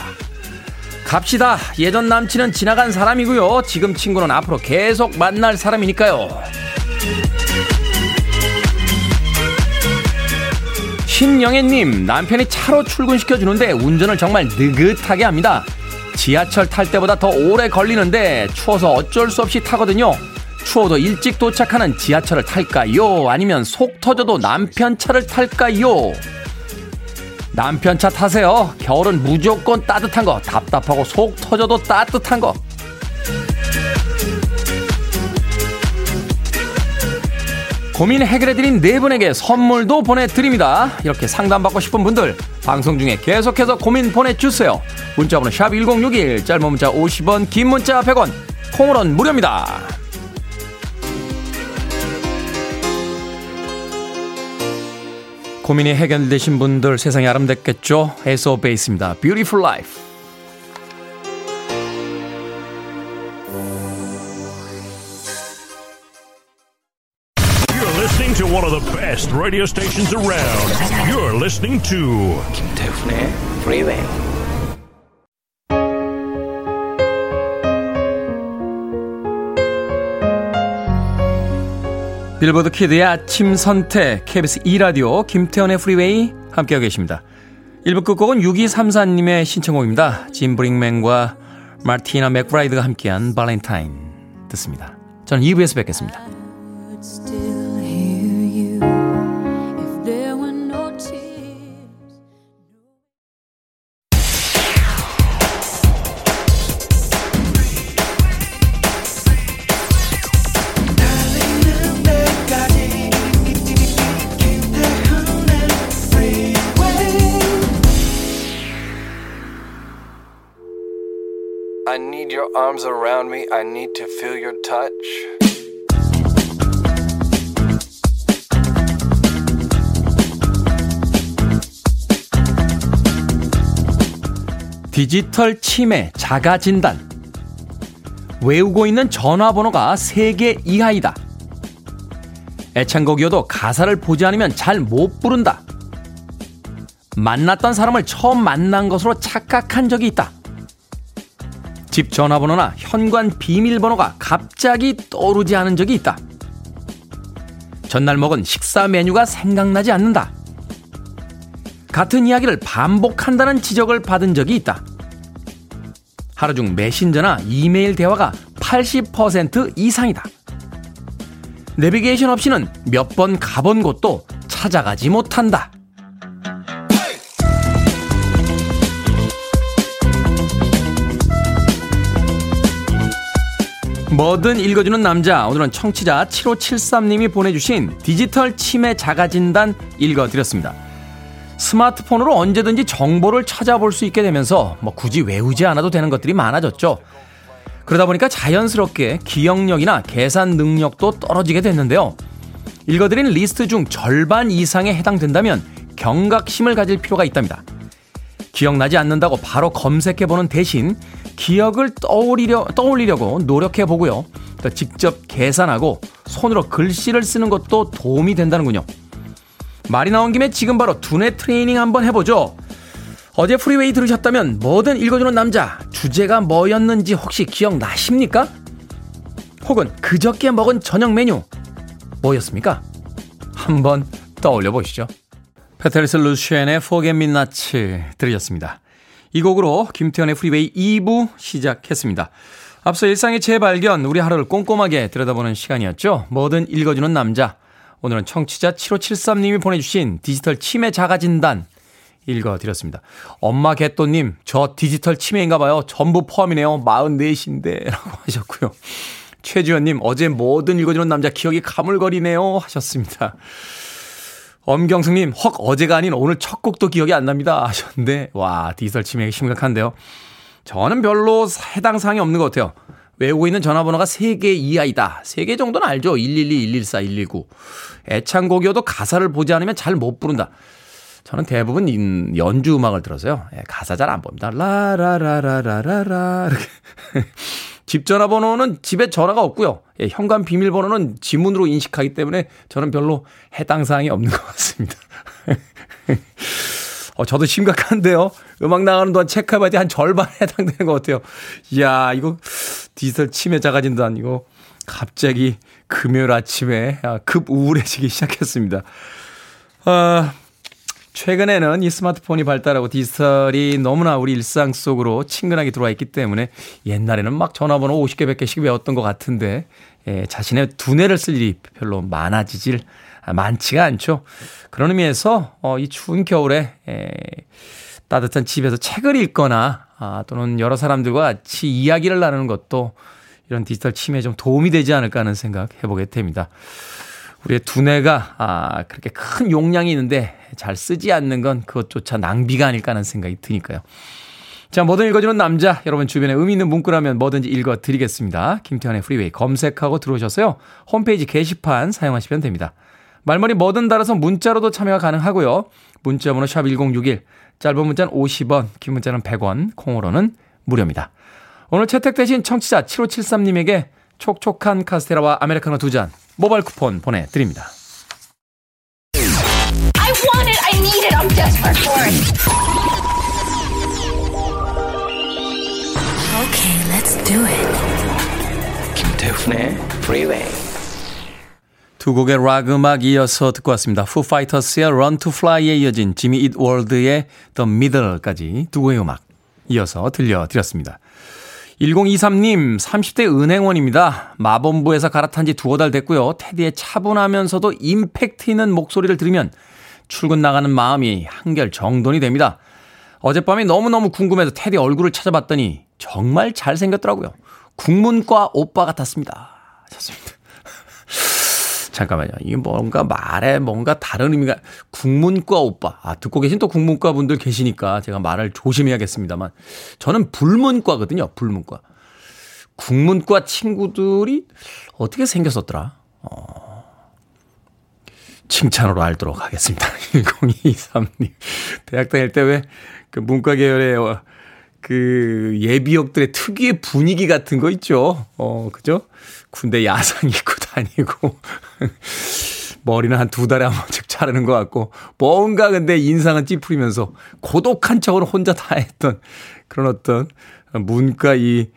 [1.03, 1.57] 갑시다.
[1.77, 3.63] 예전 남친은 지나간 사람이고요.
[3.67, 6.64] 지금 친구는 앞으로 계속 만날 사람이니까요.
[11.15, 15.63] 신영애님, 남편이 차로 출근시켜주는데 운전을 정말 느긋하게 합니다.
[16.17, 20.11] 지하철 탈 때보다 더 오래 걸리는데 추워서 어쩔 수 없이 타거든요.
[20.65, 23.29] 추워도 일찍 도착하는 지하철을 탈까요?
[23.29, 26.11] 아니면 속 터져도 남편 차를 탈까요?
[27.53, 28.75] 남편 차 타세요.
[28.79, 32.53] 겨울은 무조건 따뜻한 거, 답답하고 속 터져도 따뜻한 거.
[37.95, 40.91] 고민 해결해드린 네 분에게 선물도 보내드립니다.
[41.05, 44.81] 이렇게 상담받고 싶은 분들 방송 중에 계속해서 고민 보내주세요.
[45.15, 48.29] 문자번호 샵 1061, 짧은 문자 50원, 긴 문자 100원,
[48.75, 49.65] 콩으로는 무료입니다.
[55.63, 58.13] 고민이 해결되신 분들 세상이 아름답겠죠?
[58.25, 59.15] 에소 베이스입니다.
[59.21, 60.05] Beautiful Life.
[68.55, 70.71] One of the best radio stations around.
[71.09, 73.27] You're listening to 김태훈의
[73.63, 74.01] Freeway.
[82.39, 87.23] Billboard Kid의 아침 선택 KBS 2라디오 김태훈의 프리웨이 함께하고 계십니다.
[87.85, 90.27] 1부 끝곡은 6234님의 신청곡입니다.
[90.31, 91.35] 짐 브릭만과
[91.83, 93.91] 마티나 맥브라이드가 함께한 발렌타인
[94.47, 94.97] 듣습니다.
[95.25, 96.34] 저는 2부에서 뵙겠습니다.
[122.75, 123.47] Arms around me.
[123.51, 124.91] I need to feel your touch.
[134.91, 137.09] 디지털 치매 자가 진단.
[138.43, 141.15] 외우고 있는 전화번호가 3개 이하이다.
[142.75, 145.61] 애창곡이어도 가사를 보지 않으면 잘 못 부른다.
[147.17, 150.34] 만났던 사람을 처음 만난 것으로 착각한 적이 있다.
[151.95, 156.17] 집 전화번호나 현관 비밀번호가 갑자기 떠오르지 않은 적이 있다.
[157.87, 160.33] 전날 먹은 식사 메뉴가 생각나지 않는다.
[161.93, 164.83] 같은 이야기를 반복한다는 지적을 받은 적이 있다.
[166.35, 170.21] 하루 중 메신저나 이메일 대화가 80% 이상이다.
[171.77, 175.71] 내비게이션 없이는 몇 번 가본 곳도 찾아가지 못한다.
[184.15, 185.45] 뭐든 읽어주는 남자.
[185.45, 190.73] 오늘은 청취자 7573님이 보내주신 디지털 치매 자가진단 읽어드렸습니다.
[191.57, 196.99] 스마트폰으로 언제든지 정보를 찾아볼 수 있게 되면서 뭐 굳이 외우지 않아도 되는 것들이 많아졌죠.
[197.83, 202.15] 그러다 보니까 자연스럽게 기억력이나 계산 능력도 떨어지게 됐는데요.
[202.87, 205.61] 읽어드린 리스트 중 절반 이상에 해당된다면
[205.97, 207.63] 경각심을 가질 필요가 있답니다.
[208.55, 210.95] 기억나지 않는다고 바로 검색해보는 대신
[211.35, 214.25] 기억을 떠올리려, 떠올리려고 노력해보고요.
[214.63, 218.83] 또 직접 계산하고 손으로 글씨를 쓰는 것도 도움이 된다는군요.
[219.89, 222.55] 말이 나온 김에 지금 바로 두뇌 트레이닝 한번 해보죠.
[223.35, 228.47] 어제 프리웨이 들으셨다면 뭐든 읽어주는 남자 주제가 뭐였는지 혹시 기억나십니까?
[229.67, 231.43] 혹은 그저께 먹은 저녁 메뉴
[232.21, 232.81] 뭐였습니까?
[233.53, 234.07] 한번
[234.41, 235.07] 떠올려 보시죠.
[235.85, 238.79] 패트리스 러션의 Forget Me Nots 들으셨습니다.
[239.33, 242.31] 이 곡으로 김태훈의 프리웨이 2부 시작했습니다.
[242.83, 246.25] 앞서 일상의 재발견, 우리 하루를 꼼꼼하게 들여다보는 시간이었죠.
[246.29, 247.57] 뭐든 읽어주는 남자.
[248.01, 251.67] 오늘은 청취자 7573님이 보내주신 디지털 치매 자가진단
[252.25, 253.03] 읽어드렸습니다.
[253.39, 255.83] 엄마 개또님, 저 디지털 치매인가 봐요.
[255.85, 256.83] 전부 포함이네요.
[256.83, 257.91] 44인데.
[257.91, 258.71] 라고 하셨고요.
[259.43, 262.57] 최주연님, 어제 뭐든 읽어주는 남자 기억이 가물거리네요.
[262.57, 263.35] 하셨습니다.
[264.65, 267.65] 엄경숙님, 헉, 어제가 아닌 오늘 첫 곡도 기억이 안 납니다.
[267.65, 269.93] 하셨는데, 와, 디지털 치매 심각한데요.
[270.63, 272.73] 저는 별로 해당 사항이 없는 것 같아요.
[273.17, 275.21] 외우고 있는 전화번호가 3개 이하이다.
[275.23, 276.13] 3개 정도는 알죠.
[276.15, 277.47] 112, 114, 119.
[278.09, 280.49] 애창곡이어도 가사를 보지 않으면 잘 못 부른다.
[281.23, 283.45] 저는 대부분 연주 음악을 들어서요.
[283.55, 284.49] 예, 가사 잘 안 봅니다.
[284.51, 286.49] 라라라라라라라.
[286.49, 286.65] 이렇게.
[287.85, 289.81] 집 전화번호는 집에 전화가 없고요.
[289.99, 293.25] 예, 현관 비밀번호는 지문으로 인식하기 때문에 저는 별로
[293.59, 294.95] 해당 사항이 없는 것 같습니다.
[297.15, 298.29] 어, 저도 심각한데요.
[298.61, 301.21] 음악 나가는 동안 체크해봐야지 한 절반 해당되는 것 같아요.
[301.71, 302.37] 이야, 이거
[302.93, 304.45] 디지털 치매 자가진단, 이거
[304.85, 308.83] 갑자기 금요일 아침에 아, 급 우울해지기 시작했습니다.
[309.85, 310.33] 아,
[311.15, 316.49] 최근에는 이 스마트폰이 발달하고 디지털이 너무나 우리 일상 속으로 친근하게 들어와 있기 때문에
[316.85, 319.65] 옛날에는 막 전화번호 50개, 100개씩 외웠던 것 같은데
[320.07, 322.81] 예, 자신의 두뇌를 쓸 일이 별로 많아지질
[323.33, 324.23] 많지가 않죠.
[324.69, 327.07] 그런 의미에서 어, 이 추운 겨울에 에,
[328.09, 332.91] 따뜻한 집에서 책을 읽거나 아, 또는 여러 사람들과 같이 이야기를 나누는 것도
[333.49, 336.49] 이런 디지털 치매에 좀 도움이 되지 않을까 하는 생각 해보게 됩니다.
[337.45, 343.03] 우리의 두뇌가 아, 그렇게 큰 용량이 있는데 잘 쓰지 않는 건 그것조차 낭비가 아닐까 하는
[343.03, 343.79] 생각이 드니까요.
[344.71, 348.61] 자, 뭐든 읽어주는 남자, 여러분 주변에 의미 있는 문구라면 뭐든지 읽어드리겠습니다.
[348.63, 350.57] 김태훈의 프리웨이 검색하고 들어오셔서요.
[350.91, 352.73] 홈페이지 게시판 사용하시면 됩니다.
[353.23, 355.65] 말머리 뭐든 달아서 문자로도 참여가 가능하고요.
[356.03, 357.23] 문자번호 샵 1061,
[357.59, 361.11] 짧은 문자는 50원, 긴 문자는 100원, 콩으로는 무료입니다.
[361.69, 363.85] 오늘 채택되신 청취자 7573님에게
[364.17, 367.67] 촉촉한 카스테라와 아메리카노 두 잔 모바일 쿠폰 보내드립니다.
[369.97, 370.59] I want it.
[370.63, 371.15] I need it.
[371.15, 372.15] I'm desperate for it.
[376.43, 377.67] Okay, let's do it.
[378.95, 380.45] 김태훈의 Freeway.
[381.97, 384.03] 두 곡의 락 음악 이어서 듣고 왔습니다.
[384.03, 389.21] Foo Fighters의 Run to Fly에 이어진 지미 잇 월드의 The Middle까지 두 곡의 음악
[389.69, 390.99] 이어서 들려드렸습니다.
[391.81, 394.35] 1023님, 30대 은행원입니다.
[394.37, 396.33] 마본부에서 갈아탄 지 두어 달 됐고요.
[396.39, 399.51] 테디의 차분하면서도 임팩트 있는 목소리를 들으면
[400.07, 402.59] 출근 나가는 마음이 한결 정돈이 됩니다.
[403.19, 407.33] 어젯밤에 너무너무 궁금해서 테디 얼굴을 찾아봤더니 정말 잘생겼더라고요.
[407.75, 409.49] 국문과 오빠 같았습니다.
[409.91, 410.34] 좋습니다.
[411.95, 412.31] 잠깐만요.
[412.41, 414.57] 이게 뭔가 말에 뭔가 다른 의미가
[414.91, 415.99] 국문과 오빠.
[416.03, 419.51] 아, 듣고 계신 또 국문과 분들 계시니까 제가 말을 조심해야겠습니다만
[419.99, 421.29] 저는 불문과거든요.
[421.35, 421.79] 불문과.
[422.75, 424.45] 국문과 친구들이
[424.97, 425.95] 어떻게 생겼었더라?
[426.23, 426.83] 어.
[428.49, 429.87] 칭찬으로 알도록 하겠습니다.
[430.11, 431.31] 1023님.
[431.85, 432.61] 대학 다닐 때 왜
[433.09, 434.21] 그 문과 계열의 어,
[434.81, 438.25] 그 예비역들의 특유의 분위기 같은 거 있죠.
[438.37, 439.03] 어, 그죠?
[439.55, 441.39] 군대 야상 입고 다니고
[442.83, 448.25] 머리는 한 두 달에 한 번씩 자르는 것 같고 뭔가 근데 인상은 찌푸리면서 고독한 척으로
[448.25, 449.19] 혼자 다 했던
[449.67, 450.27] 그런 어떤
[450.73, 451.69] 문과 이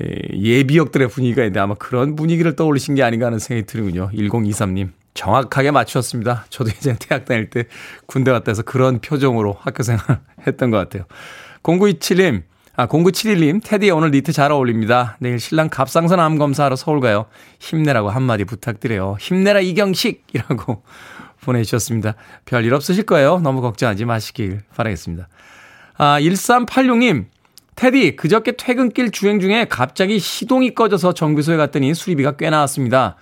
[0.00, 4.10] 예비역들의 분위기가 있는데 아마 그런 분위기를 떠올리신 게 아닌가 하는 생각이 드는군요.
[4.12, 4.90] 1023님.
[5.14, 6.46] 정확하게 맞추셨습니다.
[6.50, 7.64] 저도 예전에 대학 다닐 때
[8.06, 10.02] 군대 갔다 해서 그런 표정으로 학교 생활
[10.46, 11.04] 했던 것 같아요.
[11.62, 12.42] 0927님,
[12.76, 15.16] 아, 0971님, 테디 오늘 니트 잘 어울립니다.
[15.20, 17.26] 내일 신랑 갑상선 암 검사하러 서울 가요.
[17.60, 19.16] 힘내라고 한마디 부탁드려요.
[19.20, 20.82] 힘내라 이경식이라고
[21.42, 22.16] 보내주셨습니다.
[22.46, 23.38] 별일 없으실 거예요.
[23.38, 25.28] 너무 걱정하지 마시길 바라겠습니다.
[25.98, 27.26] 아, 1386님,
[27.76, 33.14] 테디, 그저께 퇴근길 주행 중에 갑자기 시동이 꺼져서 정비소에 갔더니 수리비가 꽤 나왔습니다.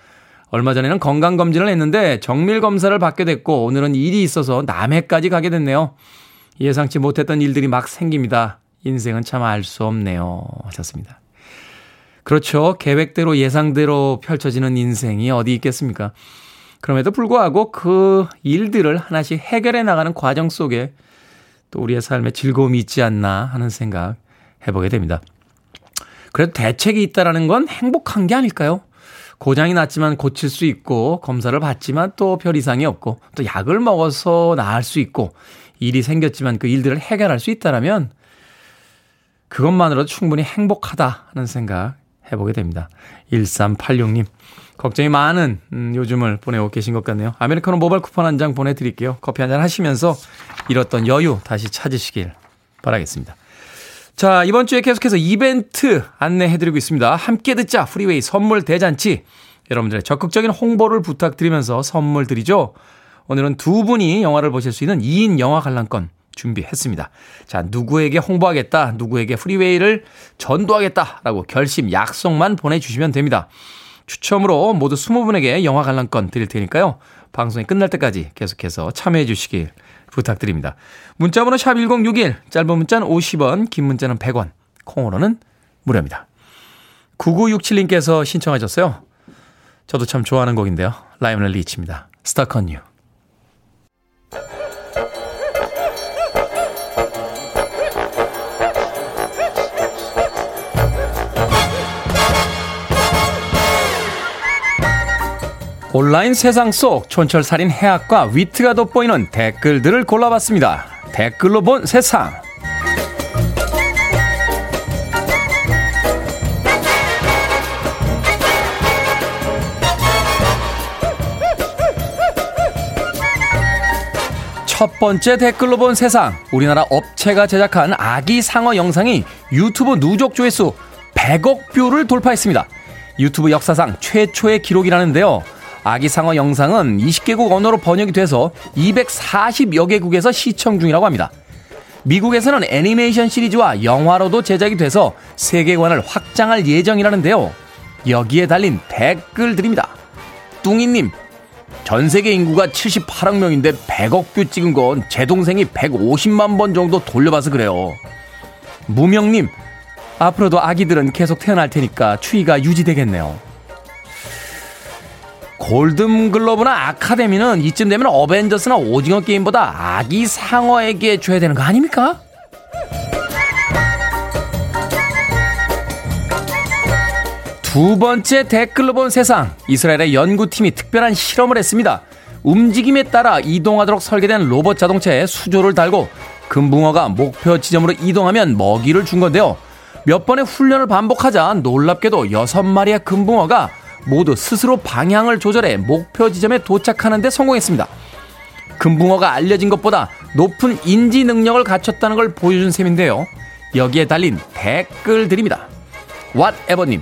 [0.49, 5.93] 얼마 전에는 건강검진을 했는데 정밀검사를 받게 됐고 오늘은 일이 있어서 남해까지 가게 됐네요.
[6.59, 8.59] 예상치 못했던 일들이 막 생깁니다.
[8.83, 10.45] 인생은 참 알 수 없네요.
[10.65, 11.19] 하셨습니다.
[12.23, 12.75] 그렇죠.
[12.79, 16.13] 계획대로 예상대로 펼쳐지는 인생이 어디 있겠습니까?
[16.81, 20.93] 그럼에도 불구하고 그 일들을 하나씩 해결해 나가는 과정 속에
[21.71, 24.15] 또 우리의 삶에 즐거움이 있지 않나 하는 생각
[24.67, 25.21] 해보게 됩니다.
[26.31, 28.81] 그래도 대책이 있다라는 건 행복한 게 아닐까요?
[29.39, 34.83] 고장이 났지만 고칠 수 있고 검사를 받지만 또 별 이상이 없고 또 약을 먹어서 나을
[34.83, 35.33] 수 있고
[35.79, 38.11] 일이 생겼지만 그 일들을 해결할 수 있다라면
[39.53, 41.95] 그것만으로도 충분히 행복하다 하는 생각
[42.31, 42.89] 해보게 됩니다.
[43.31, 44.25] 1386님.
[44.77, 47.33] 걱정이 많은 음, 요즘을 보내고 계신 것 같네요.
[47.37, 49.17] 아메리카노 모바일 쿠폰 한 장 보내드릴게요.
[49.21, 50.15] 커피 한 잔 하시면서
[50.69, 52.33] 잃었던 여유 다시 찾으시길
[52.81, 53.35] 바라겠습니다.
[54.15, 57.15] 자, 이번 주에 계속해서 이벤트 안내해드리고 있습니다.
[57.15, 59.23] 함께 듣자 프리웨이 선물 대잔치.
[59.69, 62.73] 여러분들의 적극적인 홍보를 부탁드리면서 선물 드리죠.
[63.27, 67.09] 오늘은 두 분이 영화를 보실 수 있는 2인 영화 관람권 준비했습니다.
[67.45, 70.03] 자, 누구에게 홍보하겠다, 누구에게 프리웨이를
[70.37, 73.47] 전도하겠다라고 결심, 약속만 보내주시면 됩니다.
[74.05, 76.99] 추첨으로 모두 20분에게 영화 관람권 드릴 테니까요.
[77.31, 79.71] 방송이 끝날 때까지 계속해서 참여해 주시길
[80.11, 80.75] 부탁드립니다.
[81.17, 84.51] 문자번호 샵 1061, 짧은 문자는 50원, 긴 문자는 100원,
[84.85, 85.39] 콩으로는
[85.83, 86.27] 무료입니다.
[87.17, 89.03] 9967님께서 신청하셨어요.
[89.87, 90.93] 저도 참 좋아하는 곡인데요.
[91.19, 92.09] 라이오넬 리치입니다.
[92.23, 92.92] Stuck on You.
[105.95, 110.85] 온라인 세상 속 촌철살인 해학과 위트가 돋보이는 댓글들을 골라봤습니다.
[111.11, 112.33] 댓글로 본 세상.
[124.65, 126.33] 첫 번째 댓글로 본 세상.
[126.51, 130.73] 우리나라 업체가 제작한 아기 상어 영상이 유튜브 누적 조회수
[131.13, 132.65] 100억 뷰를 돌파했습니다.
[133.19, 135.43] 유튜브 역사상 최초의 기록이라는데요.
[135.83, 141.31] 아기 상어 영상은 20개국 언어로 번역이 돼서 240여 개국에서 시청 중이라고 합니다.
[142.03, 147.51] 미국에서는 애니메이션 시리즈와 영화로도 제작이 돼서 세계관을 확장할 예정이라는데요.
[148.07, 149.87] 여기에 달린 댓글들입니다.
[150.63, 151.11] 뚱이님,
[151.83, 157.49] 전 세계 인구가 78억 명인데 100억 뷰 찍은 건 제 동생이 150만 번 정도 돌려봐서
[157.49, 157.93] 그래요.
[158.87, 159.47] 무명님,
[160.19, 163.37] 앞으로도 아기들은 계속 태어날 테니까 추위가 유지되겠네요.
[165.63, 172.19] 골든글러브나 아카데미는 이쯤 되면 어벤져스나 오징어 게임보다 아기 상어에게 줘야 되는 거 아닙니까?
[177.61, 179.51] 두 번째 댓글로 본 세상.
[179.67, 182.01] 이스라엘의 연구팀이 특별한 실험을 했습니다.
[182.43, 186.09] 움직임에 따라 이동하도록 설계된 로봇 자동차에 수조를 달고
[186.49, 189.57] 금붕어가 목표 지점으로 이동하면 먹이를 준 건데요.
[190.05, 193.69] 몇 번의 훈련을 반복하자 놀랍게도 여섯 마리의 금붕어가
[194.05, 197.87] 모두 스스로 방향을 조절해 목표 지점에 도착하는 데 성공했습니다.
[198.77, 203.25] 금붕어가 알려진 것보다 높은 인지 능력을 갖췄다는 걸 보여준 셈인데요.
[203.75, 205.67] 여기에 달린 댓글들입니다.
[206.33, 207.01] 왓에버님,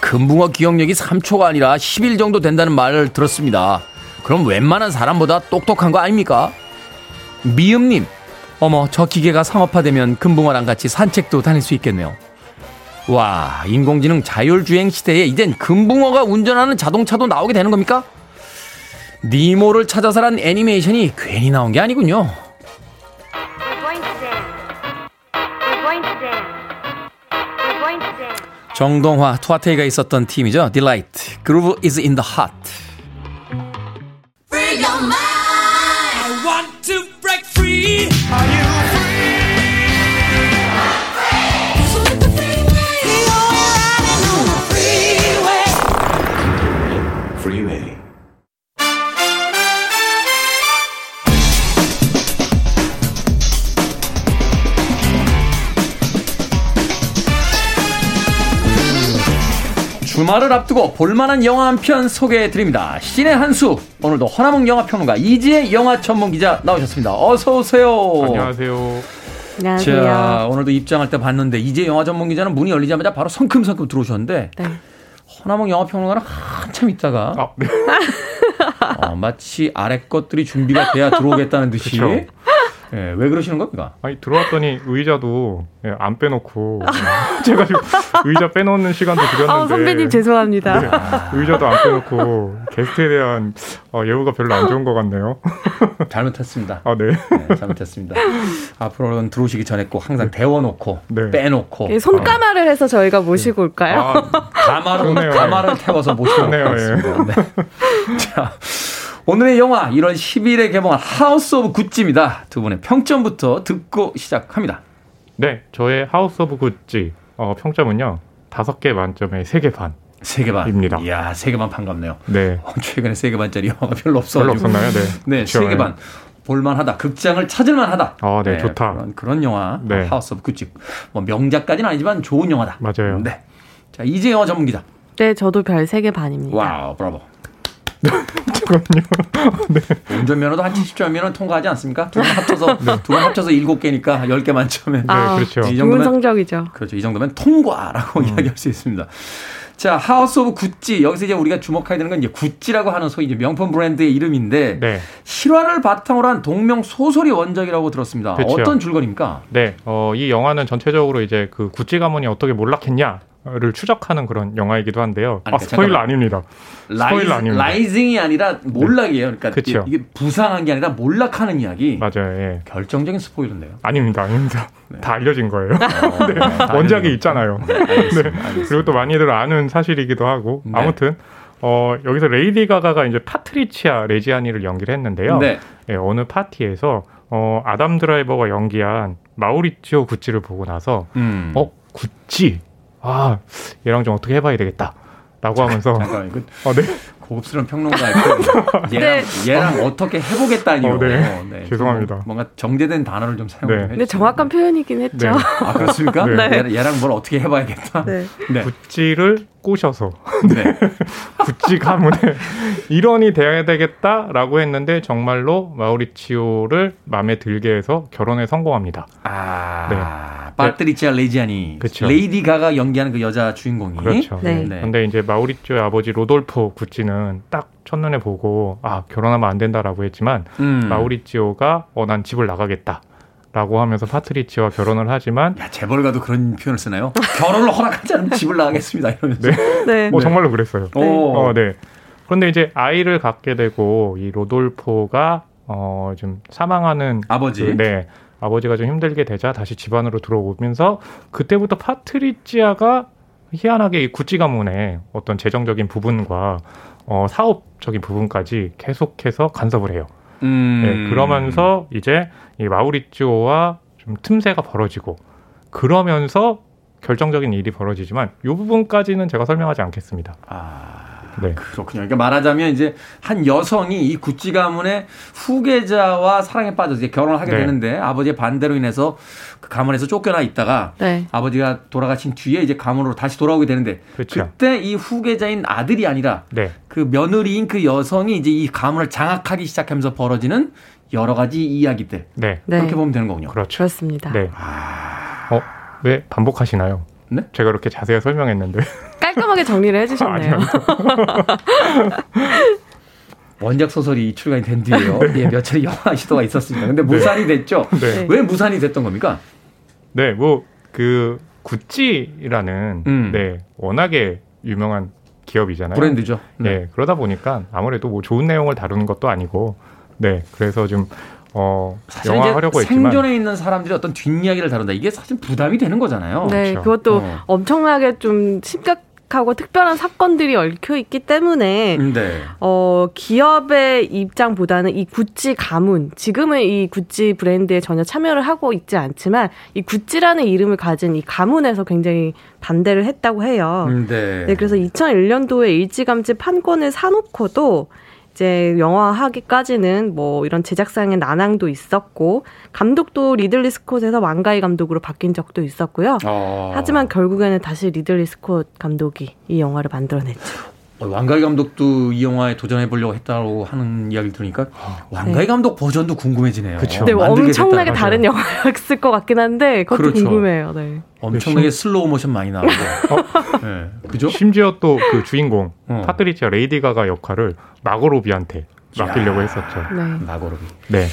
[0.00, 3.82] 금붕어 기억력이 3초가 아니라 10일 정도 된다는 말을 들었습니다.
[4.22, 6.52] 그럼 웬만한 사람보다 똑똑한 거 아닙니까?
[7.42, 8.06] 미음님,
[8.60, 12.14] 어머, 저 기계가 상업화되면 금붕어랑 같이 산책도 다닐 수 있겠네요.
[13.08, 18.04] 와, 인공지능 자율주행 시대에 이젠 금붕어가 운전하는 자동차도 나오게 되는 겁니까?
[19.24, 22.30] 니모를 찾아서란 애니메이션이 괜히 나온 게 아니군요.
[28.74, 30.70] 정동화, 투아테이가 있었던 팀이죠.
[31.44, 32.54] Groove is in the heart.
[60.20, 62.98] 주말을 앞두고 볼만한 영화 한 편 소개해 드립니다.
[63.00, 63.78] 신의 한수.
[64.02, 67.10] 오늘도 허나몽 영화평론가 이지혜 영화 전문 기자 나오셨습니다.
[67.14, 68.22] 어서 오세요.
[68.26, 69.00] 안녕하세요.
[69.60, 70.02] 안녕하세요.
[70.02, 74.64] 자, 오늘도 입장할 때 봤는데 이제 영화 전문 기자는 문이 열리자마자 바로 성큼성큼 들어오셨는데 네.
[75.42, 77.66] 허나몽 영화 평론가는 한참 있다가 아, 네.
[79.02, 82.26] 어, 마치 아래 것들이 준비가 돼야 들어오겠다는 듯이 그쵸.
[82.92, 83.94] 예, 왜 그러시는 겁니까?
[84.02, 86.82] 아니 들어왔더니 의자도 예, 안 빼놓고
[87.44, 87.80] 제가 지금
[88.24, 90.80] 의자 빼놓는 시간도 드렸는데 아, 선배님 죄송합니다.
[90.80, 90.90] 네,
[91.38, 93.54] 의자도 안 빼놓고 게스트에 대한
[93.92, 95.38] 어, 예우가 별로 안 좋은 것 같네요.
[96.08, 96.80] 잘못했습니다.
[96.84, 97.12] 아 네.
[97.48, 98.16] 네, 잘못했습니다.
[98.78, 101.30] 앞으로는 들어오시기 전에 꼭 항상 데워놓고 네.
[101.30, 104.00] 빼놓고 예, 손가마를 해서 저희가 모시고 올까요?
[104.00, 105.30] 아, 가마를 좋네요.
[105.30, 106.94] 가마를 태워서 모시고 좋네요, 예.
[106.96, 107.32] 네.
[108.18, 108.52] 자,
[109.30, 112.46] 오늘의 영화 1월 10일에 개봉한 House of Gucci입니다.
[112.50, 114.80] 두 분의 평점부터 듣고 시작합니다.
[115.36, 118.18] 네, 저의 House of Gucci 어, 평점은요
[118.48, 119.94] 다섯 개 만점에 세개 반.
[120.22, 120.68] 세개 반.
[120.68, 120.98] 입니다.
[120.98, 122.16] 이야, 세개 반 반갑네요.
[122.26, 124.68] 네, 어, 최근에 세개 반짜리 영화가 별로 없어가지고.
[124.68, 124.90] 별로 없었나요?
[124.90, 125.20] 네.
[125.26, 125.76] 네, 세개 예.
[125.76, 125.94] 반.
[126.44, 126.96] 볼만하다.
[126.96, 128.16] 극장을 찾을만하다.
[128.20, 128.94] 아, 네, 좋다.
[128.94, 129.78] 그런, 그런 영화.
[129.84, 130.08] 네.
[130.08, 130.72] House of Gucci.
[131.12, 132.78] 뭐 명작까지는 아니지만 좋은 영화다.
[132.80, 133.20] 맞아요.
[133.22, 133.40] 네.
[133.92, 134.82] 자, 이제 영화 전문 기자.
[135.16, 136.56] 네, 저도 별 3개 반입니다.
[136.56, 137.29] Wow, 브라보.
[138.02, 139.02] 잠깐만요.
[140.20, 142.10] 운전면허도 한 70점이면 통과하지 않습니까?
[142.10, 145.60] 두 분 합쳐서 두 분 합쳐서 7개니까 10개 만점에 아, 그렇죠.
[145.60, 146.66] 이 정도면- 성적이죠.
[146.72, 146.96] 그렇죠.
[146.96, 149.06] 이 정도면 통과라고 이야기할 수 있습니다.
[149.76, 151.02] 자, 하우스 오브 구찌.
[151.02, 155.00] 여기서 이제 우리가 주목해야 되는 건 이제 구찌라고 하는 소위 이제 명품 브랜드의 이름인데 네,
[155.24, 158.34] 실화를 바탕으로 한 동명 소설이 원작이라고 들었습니다.
[158.34, 158.54] 그렇죠.
[158.60, 159.40] 어떤 줄거리입니까?
[159.48, 165.00] 네, 어, 이 영화는 전체적으로 이제 그 구찌 가문이 어떻게 몰락했냐 를 추적하는 그런 영화이기도
[165.00, 165.40] 한데요.
[165.44, 166.02] 아니, 아, 스포일러 잠깐만.
[166.02, 166.42] 아닙니다.
[166.88, 167.64] 스포일러 아닙니다.
[167.64, 169.26] rising이 아니라 몰락이에요.
[169.28, 169.82] 그러니까 그쵸.
[169.86, 171.96] 이게 부상한 게 아니라 몰락하는 이야기.
[171.96, 172.38] 맞아요.
[172.38, 172.60] 예.
[172.66, 173.70] 결정적인 스포일러인데요.
[173.82, 174.68] 아닙니다, 아닙니다.
[175.00, 175.70] 다 알려진 거예요.
[175.72, 177.60] 어, 네, 다 원작이 있잖아요.
[177.60, 177.66] 거.
[177.66, 178.28] 네, 알겠습니다.
[178.28, 178.68] 알겠습니다.
[178.68, 180.72] 그리고 또 많이들 아는 사실이기도 하고 네.
[180.78, 181.16] 아무튼
[181.62, 185.38] 어, 여기서 레이디 가가가 이제 파트리치아 레지아니를 연기를 했는데요.
[185.38, 185.58] 네.
[185.88, 191.52] 예, 어느 파티에서 어, 아담 드라이버가 연기한 마우리치오 구찌를 보고 나서 음.
[191.54, 192.60] 어 구찌
[193.00, 193.38] 아
[193.86, 194.94] 얘랑 좀 어떻게 해봐야 되겠다.
[195.42, 196.82] 라고 하면서 잠깐 이거 어, 네.
[197.20, 200.94] 고급스러운 평론가의 그 얘랑, 얘랑 어 떻게 해보겠다니요.
[200.94, 201.64] 어, 네.
[201.70, 202.16] 죄송합니다.
[202.16, 203.88] 좀 뭔가 정제된 단어를 좀 사용 좀 네.
[203.88, 205.30] 근데 정확한 표현이긴 했죠.
[205.30, 205.38] 네.
[205.60, 206.26] 아 그렇습니까?
[206.26, 206.44] 네.
[206.44, 208.04] 얘랑, 얘랑 뭘 어떻게 해봐야겠다.
[208.04, 208.26] 네.
[208.50, 208.62] 네.
[208.62, 210.10] 구찌를 꼬셔서
[210.52, 210.76] 네.
[211.38, 212.18] 구찌 가문의
[212.88, 219.06] 일원이 돼야 되겠다라고 했는데 정말로 마우리치오를 마음에 들게 해서 결혼에 성공합니다.
[219.22, 221.76] 아, 파트리치아 레지아니.
[221.78, 222.06] 그쵸.
[222.08, 223.96] 레이디 가가 연기하는 그 여자 주인공이.
[223.96, 224.38] 그렇죠.
[224.42, 224.64] 네.
[224.68, 224.80] 네.
[224.80, 230.86] 근데 이제 마우리치오의 아버지 로돌포 구찌는 딱 첫눈에 보고 아 결혼하면 안 된다라고 했지만 음.
[230.88, 233.02] 마우리치오가 어 난 집을 나가겠다.
[233.52, 237.12] 라고 하면서 파트리치와 결혼을 하지만 야, 재벌가도 그런 표현을 쓰나요?
[237.36, 239.10] 결혼을 허락하지 않으면 집을 나가겠습니다.
[239.10, 239.50] 이러면서.
[239.50, 239.84] 네.
[239.86, 240.10] 네.
[240.12, 240.86] 어, 정말로 그랬어요.
[240.94, 241.36] 오.
[241.36, 241.72] 어, 네.
[242.26, 247.64] 그런데 이제 아이를 갖게 되고 이 로돌포가 어, 좀 사망하는 아버지.
[247.66, 248.06] 그, 네.
[248.40, 253.08] 아버지가 좀 힘들게 되자 다시 집안으로 들어오면서 그때부터 파트리치아가
[253.52, 256.58] 희한하게 이 구찌 가문의 어떤 재정적인 부분과
[257.06, 260.06] 어, 사업적인 부분까지 계속해서 간섭을 해요.
[260.42, 260.82] 음.
[260.84, 265.16] 네, 그러면서 이제 이 마우리치오와 좀 틈새가 벌어지고
[265.70, 266.62] 그러면서
[267.00, 270.34] 결정적인 일이 벌어지지만 이 부분까지는 제가 설명하지 않겠습니다.
[270.46, 271.09] 아.
[271.42, 271.54] 네.
[271.54, 272.00] 그렇군요.
[272.00, 277.58] 그러니까 말하자면 이제 한 여성이 이 구찌 가문의 후계자와 사랑에 빠져서 이제 결혼을 하게 네.
[277.58, 279.16] 되는데 아버지의 반대로 인해서
[279.60, 281.26] 그 가문에서 쫓겨나 있다가 네.
[281.30, 284.46] 아버지가 돌아가신 뒤에 이제 가문으로 다시 돌아오게 되는데 그렇죠.
[284.46, 286.72] 그때 이 후계자인 아들이 아니라 네.
[286.88, 290.72] 그 며느리인 그 여성이 이제 이 가문을 장악하기 시작하면서 벌어지는
[291.12, 292.60] 여러 가지 이야기들 네.
[292.66, 292.78] 네.
[292.78, 293.48] 그렇게 보면 되는 거군요.
[293.48, 293.78] 그렇죠.
[293.78, 294.32] 그렇습니다.
[294.32, 294.50] 네.
[295.50, 295.60] 어,
[296.04, 297.04] 왜 반복하시나요?
[297.30, 297.44] 네?
[297.52, 298.80] 제가 그렇게 자세히 설명했는데.
[299.20, 300.58] 깔끔하게 정리를 해주셨네요.
[303.60, 305.20] 원작 소설이 출간이 된 뒤에요.
[305.36, 306.86] 예, 몇 차례 영화 시도가 있었습니다.
[306.86, 307.86] 근데 무산이 됐죠.
[308.00, 308.26] 네.
[308.28, 309.38] 왜 무산이 됐던 겁니까?
[310.12, 313.30] 네, 뭐, 그, 구찌라는, 음.
[313.32, 315.10] 네, 워낙에 유명한
[315.44, 315.94] 기업이잖아요.
[315.94, 316.40] 브랜드죠.
[316.56, 316.88] 네.
[316.92, 319.76] 그러다 보니까 아무래도 뭐 좋은 내용을 다루는 것도 아니고,
[320.16, 321.06] 네, 그래서 좀,
[321.54, 323.10] 어, 사실 영화 이제 하려고 했지만.
[323.10, 324.92] 생존에 있는 사람들이 어떤 뒷이야기를 다룬다.
[324.92, 326.46] 이게 사실 부담이 되는 거잖아요.
[326.50, 326.82] 네, 그렇죠.
[326.82, 327.38] 그것도 어.
[327.46, 332.42] 엄청나게 좀 심각 하고 특별한 사건들이 얽혀 있기 때문에 네.
[332.58, 339.48] 어, 기업의 입장보다는 이 구찌 가문, 지금은 이 구찌 브랜드에 전혀 참여를 하고 있지 않지만
[339.74, 343.86] 이 구찌라는 이름을 가진 이 가문에서 굉장히 반대를 했다고 해요.
[343.88, 344.46] 음, 네.
[344.46, 347.88] 네, 그래서 2001년도에 일찌감치 판권을 사놓고도
[348.32, 356.18] 이제 영화화하기까지는 뭐 이런 제작상의 난항도 있었고 감독도 리들리 스콧에서 왕가위 감독으로 바뀐 적도 있었고요.
[356.24, 356.72] 어.
[356.74, 360.69] 하지만 결국에는 다시 리들리 스콧 감독이 이 영화를 만들어냈죠.
[361.00, 364.66] 어, 왕가위 감독도 이 영화에 도전해 보려고 했다고 하는 이야기를 들으니까
[365.10, 366.78] 왕가위 감독 버전도 궁금해지네요.
[366.78, 367.04] 그쵸.
[367.04, 367.98] 네, 만들게 엄청나게 됐다.
[368.00, 370.24] 다른 영화였을 것 같긴 한데 그것도 그렇죠.
[370.24, 370.72] 궁금해요.
[370.72, 371.00] 네.
[371.20, 372.68] 엄청나게 슬로우 모션 많이 나오고.
[372.68, 373.16] 어?
[373.62, 373.90] 네.
[374.08, 374.28] 그죠?
[374.28, 376.02] 심지어 또 그 주인공, 어.
[376.06, 378.66] 파트리치아 레이디 가가 역할을 마고 로비한테
[378.98, 379.80] 맡기려고 했었죠.
[379.94, 380.02] 네.
[380.26, 380.62] 마고 로비.
[380.88, 381.06] 네.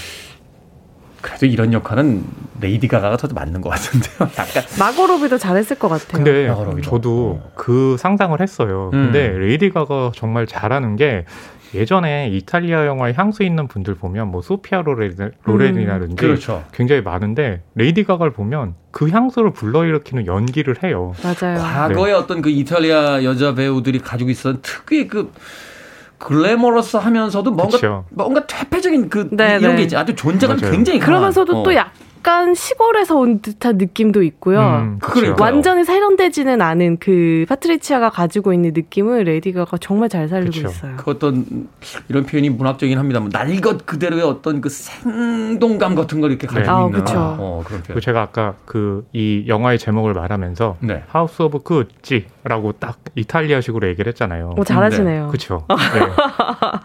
[1.21, 2.23] 그래도 이런 역할은
[2.59, 4.15] 레이디 가가가 더 맞는 것 같은데요.
[4.37, 6.23] 약간 마고 로비도 잘했을 것 같아요.
[6.23, 6.81] 근데 마고 로비도.
[6.89, 8.91] 저도 그 상상을 했어요.
[8.93, 9.11] 음.
[9.11, 11.25] 근데 레이디 가가 정말 잘하는 게
[11.73, 16.63] 예전에 이탈리아 영화에 향수 있는 분들 보면 뭐 소피아 로렌, 로렌이라든지 그렇죠.
[16.71, 21.13] 굉장히 많은데 레이디 가가를 보면 그 향수를 불러일으키는 연기를 해요.
[21.23, 21.57] 맞아요.
[21.59, 25.31] 과거에 어떤 그 이탈리아 여자 배우들이 가지고 있었던 특유의 그
[26.17, 28.05] 글래머러스 하면서도 뭔가 그쵸.
[28.09, 29.77] 뭔가 퇴폐적인 그 네, 이런 네.
[29.77, 29.95] 게 있지.
[29.95, 30.71] 아주 존재감 맞아요.
[30.71, 31.15] 굉장히 강한.
[31.19, 31.63] 그러면서도 어.
[31.63, 31.91] 또 약
[32.27, 34.59] 간 시골에서 온 듯한 느낌도 있고요.
[34.59, 34.99] 음.
[35.39, 40.67] 완전히 세련되지는 않은 그 파트리치아가 가지고 있는 느낌을 레이디 가가 정말 잘 살리고 그쵸.
[40.67, 40.97] 있어요.
[40.97, 41.45] 그 어떤
[42.09, 46.99] 이런 표현이 문학적이긴 합니다만 날것 그대로의 어떤 그 생동감 같은 걸 이렇게 가지고 아, 있는
[46.99, 47.13] 그쵸.
[47.17, 48.01] 어, 그런 표현.
[48.01, 51.03] 제가 아까 그 이 영화의 제목을 말하면서 네.
[51.07, 54.53] 하우스 오브 구찌라고 딱 이탈리아식으로 얘기를 했잖아요.
[54.57, 55.27] 오, 잘하시네요.
[55.27, 55.65] 그렇죠.
[55.69, 55.77] 네.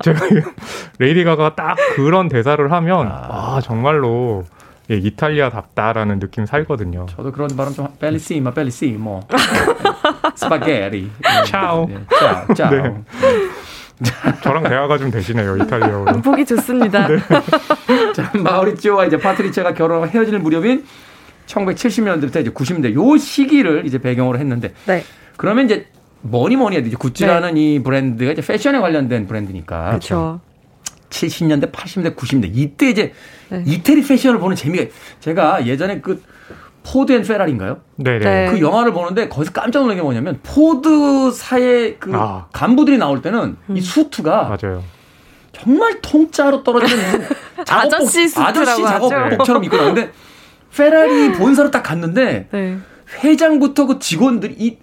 [0.02, 0.20] 제가
[0.98, 4.44] 레이디 가가 딱 그런 대사를 하면 아, 정말로
[4.92, 7.06] 예, 이탈리아답다라는 느낌 살거든요.
[7.08, 9.20] 저도 그런 발음 좀 bellissima bellissimo
[10.36, 11.10] 스파게티
[11.46, 11.86] 차오.
[11.86, 13.04] 네, 차오 차오 네.
[14.42, 16.20] 저랑 대화가 좀 되시네요 이탈리아어로.
[16.20, 17.08] 보기 좋습니다.
[17.08, 17.16] 네.
[18.14, 20.84] 자, 마우리치오와 이제 파트리치아가 결혼하고 헤어질 무렵인
[21.46, 25.04] 1970년대부터 이제 90년대 요 시기를 이제 배경으로 했는데 네.
[25.38, 25.86] 그러면 이제
[26.20, 30.40] 뭐니 뭐니 해도 이제 구찌라는 이 브랜드가 이제 패션에 관련된 브랜드니까 그렇죠.
[31.12, 33.12] 70년대, 80년대, 90년대 이때 이제
[33.50, 33.62] 네.
[33.66, 34.84] 이태리 패션을 보는 재미가
[35.20, 36.22] 제가 예전에 그
[36.82, 37.80] 포드 앤 페라리인가요?
[37.96, 38.18] 네네.
[38.18, 38.50] 네.
[38.50, 42.46] 그 영화를 보는데 거기서 깜짝 놀란 게 뭐냐면 포드사의 그 아.
[42.52, 44.82] 간부들이 나올 때는 이 수트가 맞아요.
[45.52, 47.02] 정말 통짜로 떨어지는
[47.64, 48.82] 작업복, 아저씨 수트라고 아저씨.
[49.08, 50.10] 작업복처럼 입고 나오는데
[50.74, 52.78] 페라리 본사로 딱 갔는데 네.
[53.22, 54.78] 회장부터 그 직원들이 이,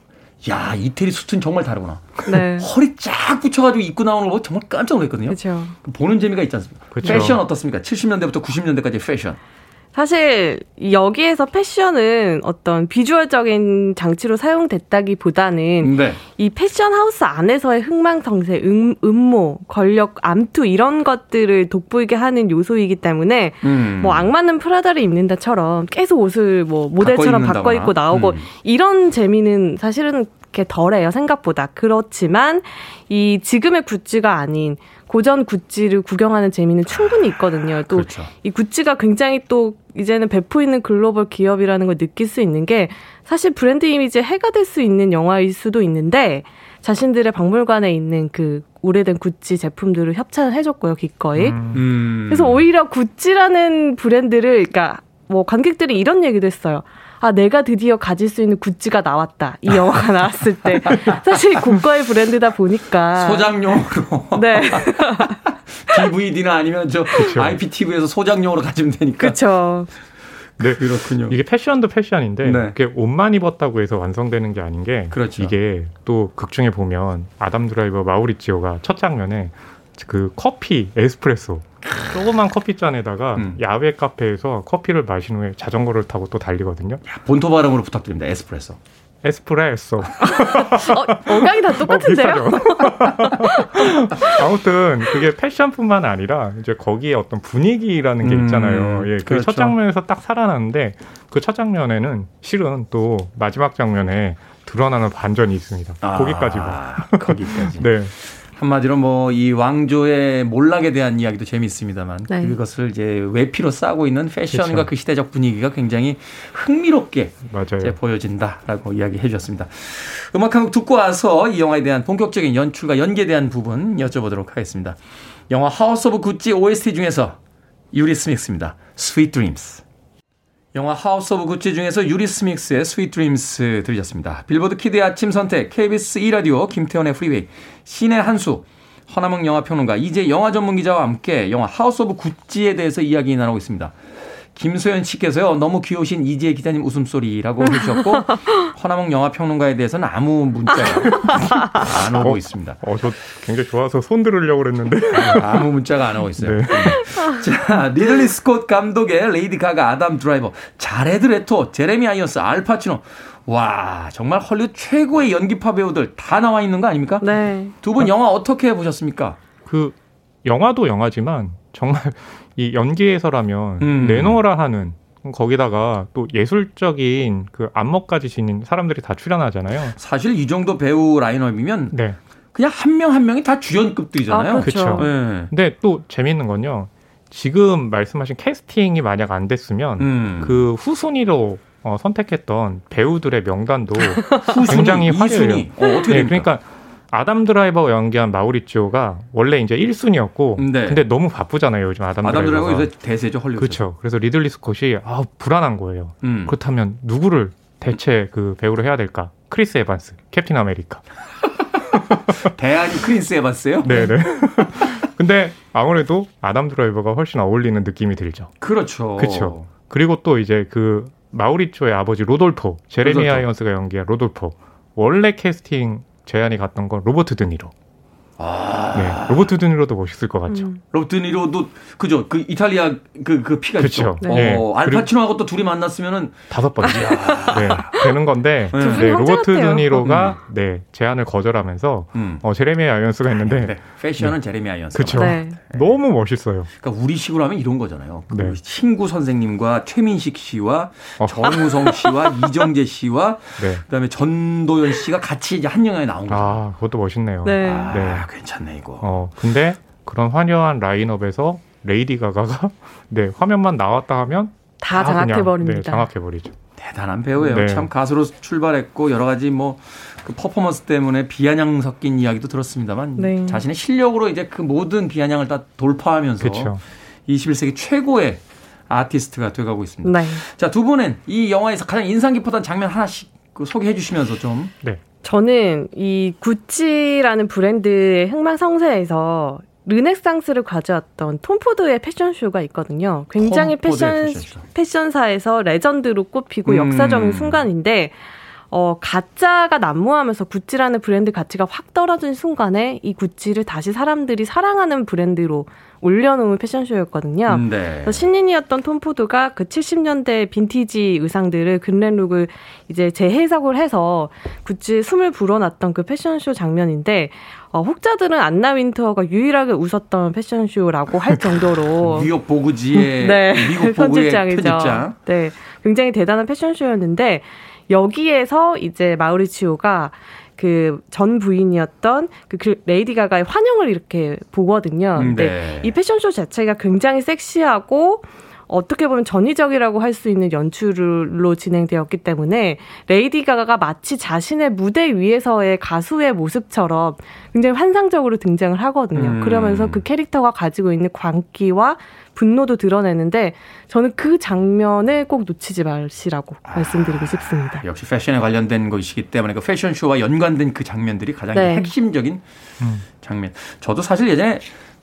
[0.47, 1.99] 야 이태리 수트는 정말 다르구나.
[2.31, 2.57] 네.
[2.63, 5.27] 허리 쫙 붙여가지고 입고 나오는 거 보고 정말 깜짝 놀랐거든요.
[5.27, 5.65] 그렇죠.
[5.91, 6.85] 보는 재미가 있지 않습니까?
[6.89, 7.13] 그쵸.
[7.13, 7.81] 패션 어떻습니까?
[7.81, 9.35] 70년대부터 90년대까지 패션.
[9.93, 10.59] 사실
[10.91, 16.13] 여기에서 패션은 어떤 비주얼적인 장치로 사용됐다기보다는 네.
[16.37, 23.51] 이 패션 하우스 안에서의 흥망성쇠, 음, 음모, 권력, 암투 이런 것들을 돋보이게 하는 요소이기 때문에
[23.65, 23.99] 음.
[24.03, 27.73] 뭐 악마는 프라다를 입는다처럼 계속 옷을 뭐 모델처럼 바꿔.
[27.73, 28.35] 입고 나오고 음.
[28.63, 32.61] 이런 재미는 사실은 이렇게 덜해요 생각보다 그렇지만
[33.07, 34.77] 이 지금의 구찌가 아닌
[35.09, 37.81] 고전 구찌를 구경하는 재미는 충분히 있거든요.
[37.81, 38.21] 또이 그렇죠.
[38.53, 42.89] 구찌가 굉장히 또 이제는 배포 있는 글로벌 기업이라는 걸 느낄 수 있는 게
[43.23, 46.43] 사실 브랜드 이미지에 해가 될 수 있는 영화일 수도 있는데
[46.81, 51.47] 자신들의 박물관에 있는 그 오래된 구찌 제품들을 협찬을 해줬고요 기꺼이.
[51.47, 51.73] 음.
[51.75, 52.25] 음.
[52.29, 56.83] 그래서 오히려 구찌라는 브랜드를 그러니까 뭐 관객들이 이런 얘기도 했어요.
[57.21, 59.57] 아 내가 드디어 가질 수 있는 구찌가 나왔다.
[59.61, 60.81] 이 영화가 나왔을 때
[61.23, 64.61] 사실 고가의 브랜드다 보니까 소장용으로 네
[66.11, 67.41] DVD나 아니면 저 그쵸.
[67.41, 69.17] IPTV에서 소장용으로 가지면 되니까.
[69.17, 69.85] 그렇죠.
[70.57, 70.75] 네.
[70.75, 71.29] 그렇군요.
[71.31, 72.67] 이게 패션도 패션인데 네.
[72.71, 75.43] 이게 옷만 입었다고 해서 완성되는 게 아닌 게 그렇죠.
[75.43, 79.51] 이게 또 극중에 보면 아담 드라이버 마우리치오가 첫 장면에
[80.07, 81.61] 그 커피 에스프레소
[82.13, 83.57] 조그만 커피 잔에다가 음.
[83.61, 86.97] 야외 카페에서 커피를 마신 후에 자전거를 타고 또 달리거든요.
[87.25, 88.25] 본토 발음으로 부탁드립니다.
[88.25, 88.75] 에스프레소.
[89.23, 89.97] 에스프레소.
[89.99, 92.45] 어, 어강이 다 똑같은데요?
[92.45, 92.51] 어?
[94.45, 99.03] 아무튼 그게 패션뿐만 아니라 이제 거기에 어떤 분위기라는 게 음, 있잖아요.
[99.07, 99.43] 예, 그 그렇죠.
[99.51, 100.93] 첫 장면에서 딱 살아나는데
[101.29, 105.93] 그 첫 장면에는 실은 또 마지막 장면에 드러나는 반전이 있습니다.
[106.17, 106.69] 거기까지만.
[106.69, 107.79] 아, 거기까지.
[107.83, 108.03] 네.
[108.59, 112.47] 한마디로 뭐 이 왕조의 몰락에 대한 이야기도 재미있습니다만 네.
[112.47, 114.85] 그것을 이제 외피로 싸고 있는 패션과 그쵸.
[114.85, 116.17] 그 시대적 분위기가 굉장히
[116.53, 117.31] 흥미롭게
[117.93, 119.67] 보여진다라고 이야기해 주셨습니다.
[120.35, 124.95] 음악 한 곡 듣고 와서 이 영화에 대한 본격적인 연출과 연기에 대한 부분 여쭤보도록 하겠습니다.
[125.51, 127.37] 영화 하우스 오브 구찌 OST 중에서
[127.93, 128.75] 유리스믹스입니다.
[128.97, 129.83] Sweet Dreams.
[130.75, 134.43] 영화 하우스 오브 구찌 중에서 유리스믹스의 Sweet Dreams 들으셨습니다.
[134.45, 137.47] 빌보드 키드의 아침 선택 KBS 2라디오 김태훈의 프리웨이
[137.85, 138.63] 신의 한수
[139.15, 143.91] 허남웅 영화평론가 이제 영화 전문 기자와 함께 영화 하우스 오브 구찌에 대해서 이야기 나누고 있습니다.
[144.59, 148.11] 김소연 씨께서요 너무 귀여우신 이지혜 기자님 웃음소리라고 해주셨고
[148.83, 150.83] 허남웅 영화 평론가에 대해서는 아무 문자가
[152.07, 152.75] 안 오고 있습니다.
[152.81, 153.09] 어, 저
[153.45, 154.99] 굉장히 좋아서 손 들으려고 그랬는데.
[155.41, 156.57] 아무 문자가 안 오고 있어요.
[156.57, 156.63] 네.
[157.67, 162.99] 자, 리들리 스콧 감독의 레이디 가가, 아담 드라이버, 자레드 레토, 제레미 아이언스, 알파치노.
[163.45, 167.19] 와, 정말 헐리우드 최고의 연기파 배우들 다 나와 있는 거 아닙니까?
[167.23, 167.69] 네.
[167.81, 169.37] 두 분 영화 어떻게 보셨습니까?
[169.65, 169.93] 그
[170.45, 172.01] 영화도 영화지만 정말
[172.59, 174.05] 이 연기에서라면 음.
[174.07, 174.91] 내놓으라 하는
[175.31, 179.93] 거기다가 또 예술적인 그 안목까지 지닌 사람들이 다 출연하잖아요.
[179.95, 182.15] 사실 이 정도 배우 라인업이면 네.
[182.51, 184.57] 그냥 한 명한 명이 다 주연급들이잖아요.
[184.57, 184.97] 아, 그렇죠.
[184.97, 184.97] 그쵸.
[185.01, 185.45] 네.
[185.49, 186.89] 근데 또 재미있는 건요.
[187.29, 190.41] 지금 말씀하신 캐스팅이 만약 안 됐으면 음.
[190.43, 193.93] 그 후순위로 어, 선택했던 배우들의 명단도
[194.53, 195.65] 후순위, 굉장히 화려해요.
[195.77, 196.59] 어, 어떻게 네, 됩니까?
[196.59, 196.59] 그러니까
[197.11, 200.85] 아담 드라이버가 연기한 마우리치오가 원래 이제 1순위였고 네.
[200.85, 203.59] 근데 너무 바쁘잖아요 요즘 아담, 아담 드라이버 요새 대세죠 헐리우드.
[203.59, 206.45] 그렇죠 그래서 리들리 스콧이 아 불안한 거예요 음.
[206.47, 211.01] 그렇다면 누구를 대체 그 배우로 해야 될까 크리스 에반스 캡틴 아메리카
[212.57, 213.83] 대안이 크리스 에반스요?
[213.83, 214.17] 네네
[215.17, 219.17] 근데 아무래도 아담 드라이버가 훨씬 어울리는 느낌이 들죠 그렇죠.
[219.17, 223.27] 그렇죠 그리고 또 이제 그 마우리치오의 아버지 로돌포 제레미.
[223.29, 224.51] 아이언스가 연기한 로돌포
[224.95, 227.71] 원래 캐스팅 제안이 갔던 건 로버트 드니로
[228.41, 228.93] 아.
[228.95, 230.67] 네, 로버트 드니로도 멋있을 것 같죠.
[230.67, 230.81] 음.
[230.91, 232.27] 로버트 니로도 그죠.
[232.29, 234.17] 그 이탈리아 그, 그 피가 그쵸.
[234.21, 234.33] 있죠.
[234.33, 234.55] 네.
[234.57, 237.67] 어, 알파치노하고 또 둘이 만났으면은 다섯 번째 네,
[238.03, 238.97] 되는 건데 네.
[238.97, 239.43] 네, 로버트.
[239.59, 242.39] 드니로가 네, 제안을 거절하면서 음.
[242.41, 243.77] 어, 제레미 아이언스가 있는데 네.
[244.01, 244.97] 패션은 제레미 아이언스.
[244.97, 245.19] 그쵸.
[245.19, 245.49] 네.
[245.77, 246.65] 너무 멋있어요.
[246.79, 248.23] 그러니까 우리식으로 하면 이런 거잖아요.
[248.29, 248.53] 그 네.
[248.53, 251.25] 신구 선생님과 최민식 씨와 어.
[251.27, 253.75] 정우성 씨와 이정재 씨와 네.
[253.85, 256.41] 그다음에 전도연 씨가 같이 이제 한 영화에 나온 거죠.
[256.41, 257.43] 아, 그것도 멋있네요.
[257.43, 257.69] 네.
[257.69, 258.15] 아, 네.
[258.29, 258.99] 괜찮네 이거.
[259.01, 259.75] 어, 근데
[260.05, 262.69] 그런 화려한 라인업에서 레이디 가가가
[263.09, 264.51] 네, 화면만 나왔다 하면
[264.81, 265.77] 다 그냥, 장악해 버립니다.
[265.77, 266.51] 네, 장악해 버리죠.
[266.75, 267.55] 대단한 배우예요.
[267.55, 267.67] 네.
[267.67, 269.77] 참 가수로 출발했고 여러 가지 뭐
[270.29, 273.45] 그 퍼포먼스 때문에 비아냥 섞인 이야기도 들었습니다만 네.
[273.47, 276.79] 자신의 실력으로 이제 그 모든 비아냥을 다 돌파하면서 그렇죠.
[277.27, 278.37] 21세기 최고의
[278.87, 280.19] 아티스트가 돼가고 있습니다.
[280.19, 280.27] 네.
[280.57, 284.99] 자, 두 분은 이 영화에서 가장 인상 깊었던 장면 하나씩 그 소개해 주시면서 좀 네.
[285.23, 293.25] 저는 이 구찌라는 브랜드의 흥망성쇠에서 르네상스를 가져왔던 톰 포드의 패션쇼가 있거든요.
[293.31, 294.59] 굉장히 패션 패션쇼.
[294.73, 296.77] 패션사에서 레전드로 꼽히고 음.
[296.77, 298.11] 역사적인 순간인데
[298.71, 305.65] 어 가짜가 난무하면서 구찌라는 브랜드 가치가 확 떨어진 순간에 이 구찌를 다시 사람들이 사랑하는 브랜드로
[306.01, 307.57] 올려놓은 패션쇼였거든요.
[307.69, 308.01] 네.
[308.03, 312.47] 그래서 신인이었던 톰 포드가 그 70년대 빈티지 의상들을 glam look을
[312.87, 314.29] 이제 재해석을 해서
[314.63, 317.29] 구찌 숨을 불어놨던 그 패션쇼 장면인데
[317.71, 324.61] 어, 혹자들은 안나 윈터가 유일하게 웃었던 패션쇼라고 할 정도로 뉴욕 보그지의 네, 미국 편집장이죠.
[324.63, 325.15] 편집장.
[325.25, 325.51] 네,
[325.83, 327.41] 굉장히 대단한 패션쇼였는데
[327.89, 330.11] 여기에서 이제 마우리치오가
[330.59, 335.19] 그 전 부인이었던 그 그 레이디 가가의 환영을 이렇게 보거든요.
[335.21, 335.81] 음, 근데 네.
[335.83, 338.21] 이 패션쇼 자체가 굉장히 섹시하고
[338.69, 345.77] 어떻게 보면 전위적이라고 할 수 있는 연출로 진행되었기 때문에 레이디 가가가 마치 자신의 무대 위에서의
[345.77, 347.15] 가수의 모습처럼
[347.53, 349.29] 굉장히 환상적으로 등장을 하거든요.
[349.29, 349.41] 음.
[349.41, 351.97] 그러면서 그 캐릭터가 가지고 있는 광기와
[352.33, 353.53] 분노도 드러내는데
[353.87, 357.81] 저는 그 장면을 꼭 놓치지 마시라고 말씀드리고 싶습니다.
[357.85, 361.75] 역시 패션에 관련된 것이기 때문에 그 패션쇼와 연관된 그 장면들이 가장 네.
[361.75, 362.41] 핵심적인
[362.81, 363.03] 음.
[363.21, 363.53] 장면.
[363.79, 364.59] 저도 사실 예전에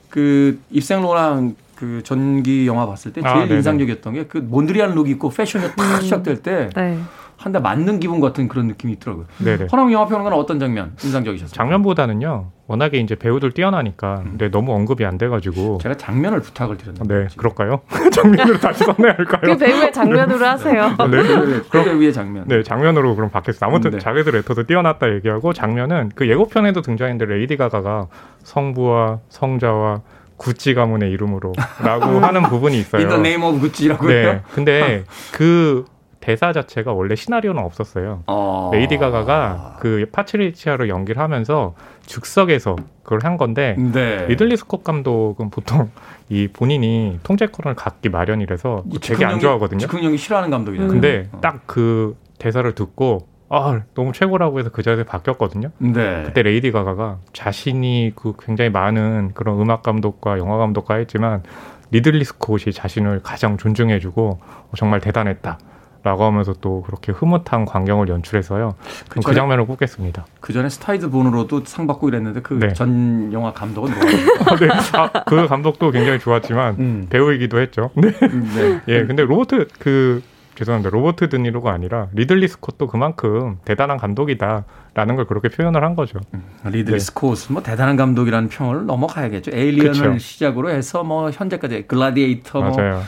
[0.09, 3.55] 그 입생 로랑 그 전기 영화 봤을 때 아, 제일 네네.
[3.57, 6.97] 인상적이었던 게 그 몬드리안 look 입고 패션이 탁 시작될 때 네.
[7.37, 9.27] 한대 맞는 기분 같은 그런 느낌이 있더라고요.
[9.37, 9.67] 네네.
[9.71, 11.53] 허남 영화 평론가는 어떤 장면 인상적이셨어요?
[11.53, 15.77] 장면보다는요, 워낙에 이제 배우들 뛰어나니까, 근데 너무 언급이 안 돼가지고.
[15.83, 17.13] 제가 장면을 부탁을 드렸는데.
[17.13, 17.81] 네, 그럴까요?
[18.11, 19.41] 장면으로 다시 써내야 할까요?
[19.43, 20.89] 그 배우의 장면으로 하세요.
[21.11, 21.61] 네.
[21.69, 22.45] 그 배우의 장면.
[22.47, 23.67] 네, 장면으로 그럼 받겠습니다.
[23.67, 23.99] 아무튼 네.
[23.99, 28.07] 자레드 레토도 뛰어났다 얘기하고 장면은 그 예고편에도 등장했는데 레이디 가가가
[28.43, 30.01] 성부와 성자와
[30.37, 33.01] 구찌 가문의 이름으로라고 하는 부분이 있어요.
[33.01, 34.09] In the name of Gucci라고요?
[34.09, 35.85] 네, 근데 그
[36.19, 38.23] 대사 자체가 원래 시나리오는 없었어요.
[38.27, 38.69] 어.
[38.73, 41.73] 레이디 가가가 그 파트리치아로 연기를 하면서
[42.05, 44.25] 즉석에서 그걸 한 건데 네.
[44.27, 45.89] 리들리 스콧 감독은 보통
[46.27, 49.79] 이 본인이 통제권을 갖기 마련이라서 되게 안 좋아하거든요.
[49.79, 50.91] 즉흥 연기 싫어하는 감독이잖아요.
[50.91, 51.39] 근데 어.
[51.39, 55.69] 딱그 대사를 듣고 아 너무 최고라고 해서 그 자리에 바뀌었거든요.
[55.77, 56.23] 네.
[56.25, 61.43] 그때 레이디 가가가 자신이 그 굉장히 많은 그런 음악 감독과 영화 감독과 했지만
[61.91, 65.59] 리들리 스콧이 자신을 가장 존중해주고 어, 정말 대단했다.
[66.03, 68.75] 라고 하면서 또 그렇게 흐뭇한 광경을 연출해서요.
[69.09, 70.25] 그, 그 전에- 장면을 꼽겠습니다.
[70.39, 72.71] 그 전에 스타 이즈 본으로도 상 받고 이랬는데 그 네.
[72.71, 74.05] 전 영화 감독은 누가?
[74.55, 74.67] 네.
[74.93, 77.07] 아, 그 감독도 굉장히 좋았지만 음.
[77.09, 77.89] 배우이기도 했죠.
[77.95, 78.11] 네.
[78.11, 78.81] 네.
[78.87, 80.21] 예, 근데 로버트 그
[80.57, 80.89] 죄송합니다.
[80.89, 86.19] 로버트 드니로가 아니라 리들리 스콧도 그만큼 대단한 감독이다라는 걸 그렇게 표현을 한 거죠.
[86.65, 86.99] 리들리 네.
[86.99, 89.51] 스콧은 뭐 대단한 감독이라는 평을 넘어가야겠죠.
[89.53, 90.17] 에일리언을 그쵸.
[90.17, 93.03] 시작으로 해서 뭐 현재까지 글라디에이터 뭐, 맞아요.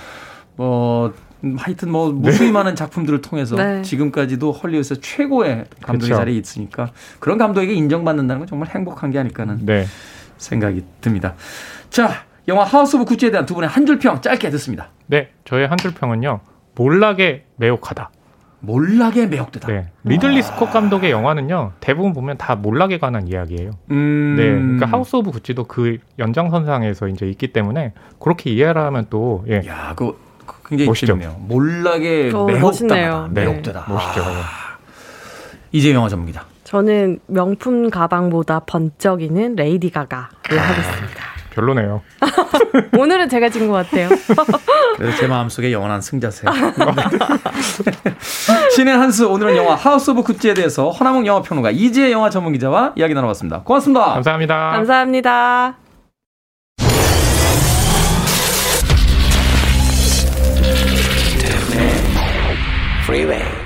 [0.55, 3.81] 뭐 음, 하여튼 뭐 무수히 많은 작품들을 통해서 네.
[3.81, 6.15] 지금까지도 헐리우드에서 최고의 감독의 그쵸.
[6.19, 9.85] 자리에 있으니까 그런 감독에게 인정받는다는 건 정말 행복한 게 아닐까는 네.
[10.37, 11.33] 생각이 듭니다.
[11.89, 14.89] 자, 영화 하우스 오브 구찌에 대한 두 분의 한 줄 평 짧게 듣습니다.
[15.07, 16.41] 네, 저의 한 줄 평은요.
[16.79, 18.09] 몰락에 매혹되다.
[18.61, 19.67] 몰락에 매혹되다.
[19.67, 19.87] 네.
[20.05, 23.71] 리들리 스콧 감독의 영화는요, 대부분 보면 다 몰락에 관한 이야기예요.
[23.91, 24.35] 음.
[24.37, 24.43] 네.
[24.51, 29.61] 그러니까 하우스 오브 구찌도 그 연장선상에서 이제 있기 때문에 그렇게 이해를 하면 또, 예.
[29.67, 30.17] 야, 그
[30.67, 31.07] 굉장히 멋있죠.
[31.07, 31.37] 재밌네요.
[31.47, 32.61] 몰락에 어, 매혹되다.
[32.61, 33.29] 멋있네요.
[33.33, 33.45] 네.
[33.45, 33.85] 매혹되다.
[33.89, 34.21] 멋있죠.
[34.23, 34.77] 아,
[35.73, 36.45] 이지혜 영화 전문 기자.
[36.63, 41.23] 저는 명품 가방보다 번쩍이는 레이디 가가를 하겠습니다.
[41.59, 42.01] 별로네요.
[42.97, 44.09] 오늘은 제가 진 것 같아요.
[44.97, 46.51] 그래서 제 마음속에 영원한 승자세요.
[48.75, 52.93] 신의 한수 오늘은 영화 하우스 오브 구찌에 대해서 허남웅 영화 평론가 이지혜 영화 전문 기자와
[52.95, 53.61] 이야기 나눠봤습니다.
[53.63, 54.05] 고맙습니다.
[54.13, 54.71] 감사합니다.
[54.71, 55.75] 감사합니다.
[63.05, 63.58] Freeway.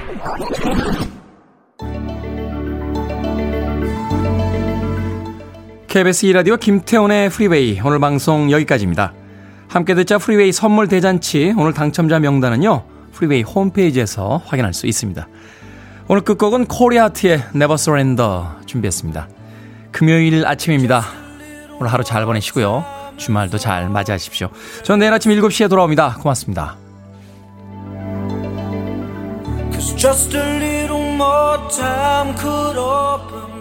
[5.94, 9.14] KBS 2라디오 김태훈의 프리웨이 오늘 방송 여기까지입니다.
[9.68, 12.84] 함께 듣자 프리웨이 선물 대잔치 오늘 당첨자 명단은요.
[13.12, 15.28] 프리웨이 홈페이지에서 확인할 수 있습니다.
[16.08, 19.28] 오늘 끝곡은 코리아트의 Never Surrender 준비했습니다.
[19.91, 21.04] 금요일 아침입니다.
[21.80, 22.84] 오늘 하루 잘 보내시고요.
[23.18, 24.50] 주말도 잘 맞이하십시오.
[24.82, 26.16] 전 내일 아침 7시에 돌아옵니다.
[26.16, 26.76] 고맙습니다.
[29.96, 33.53] Just a little more time could open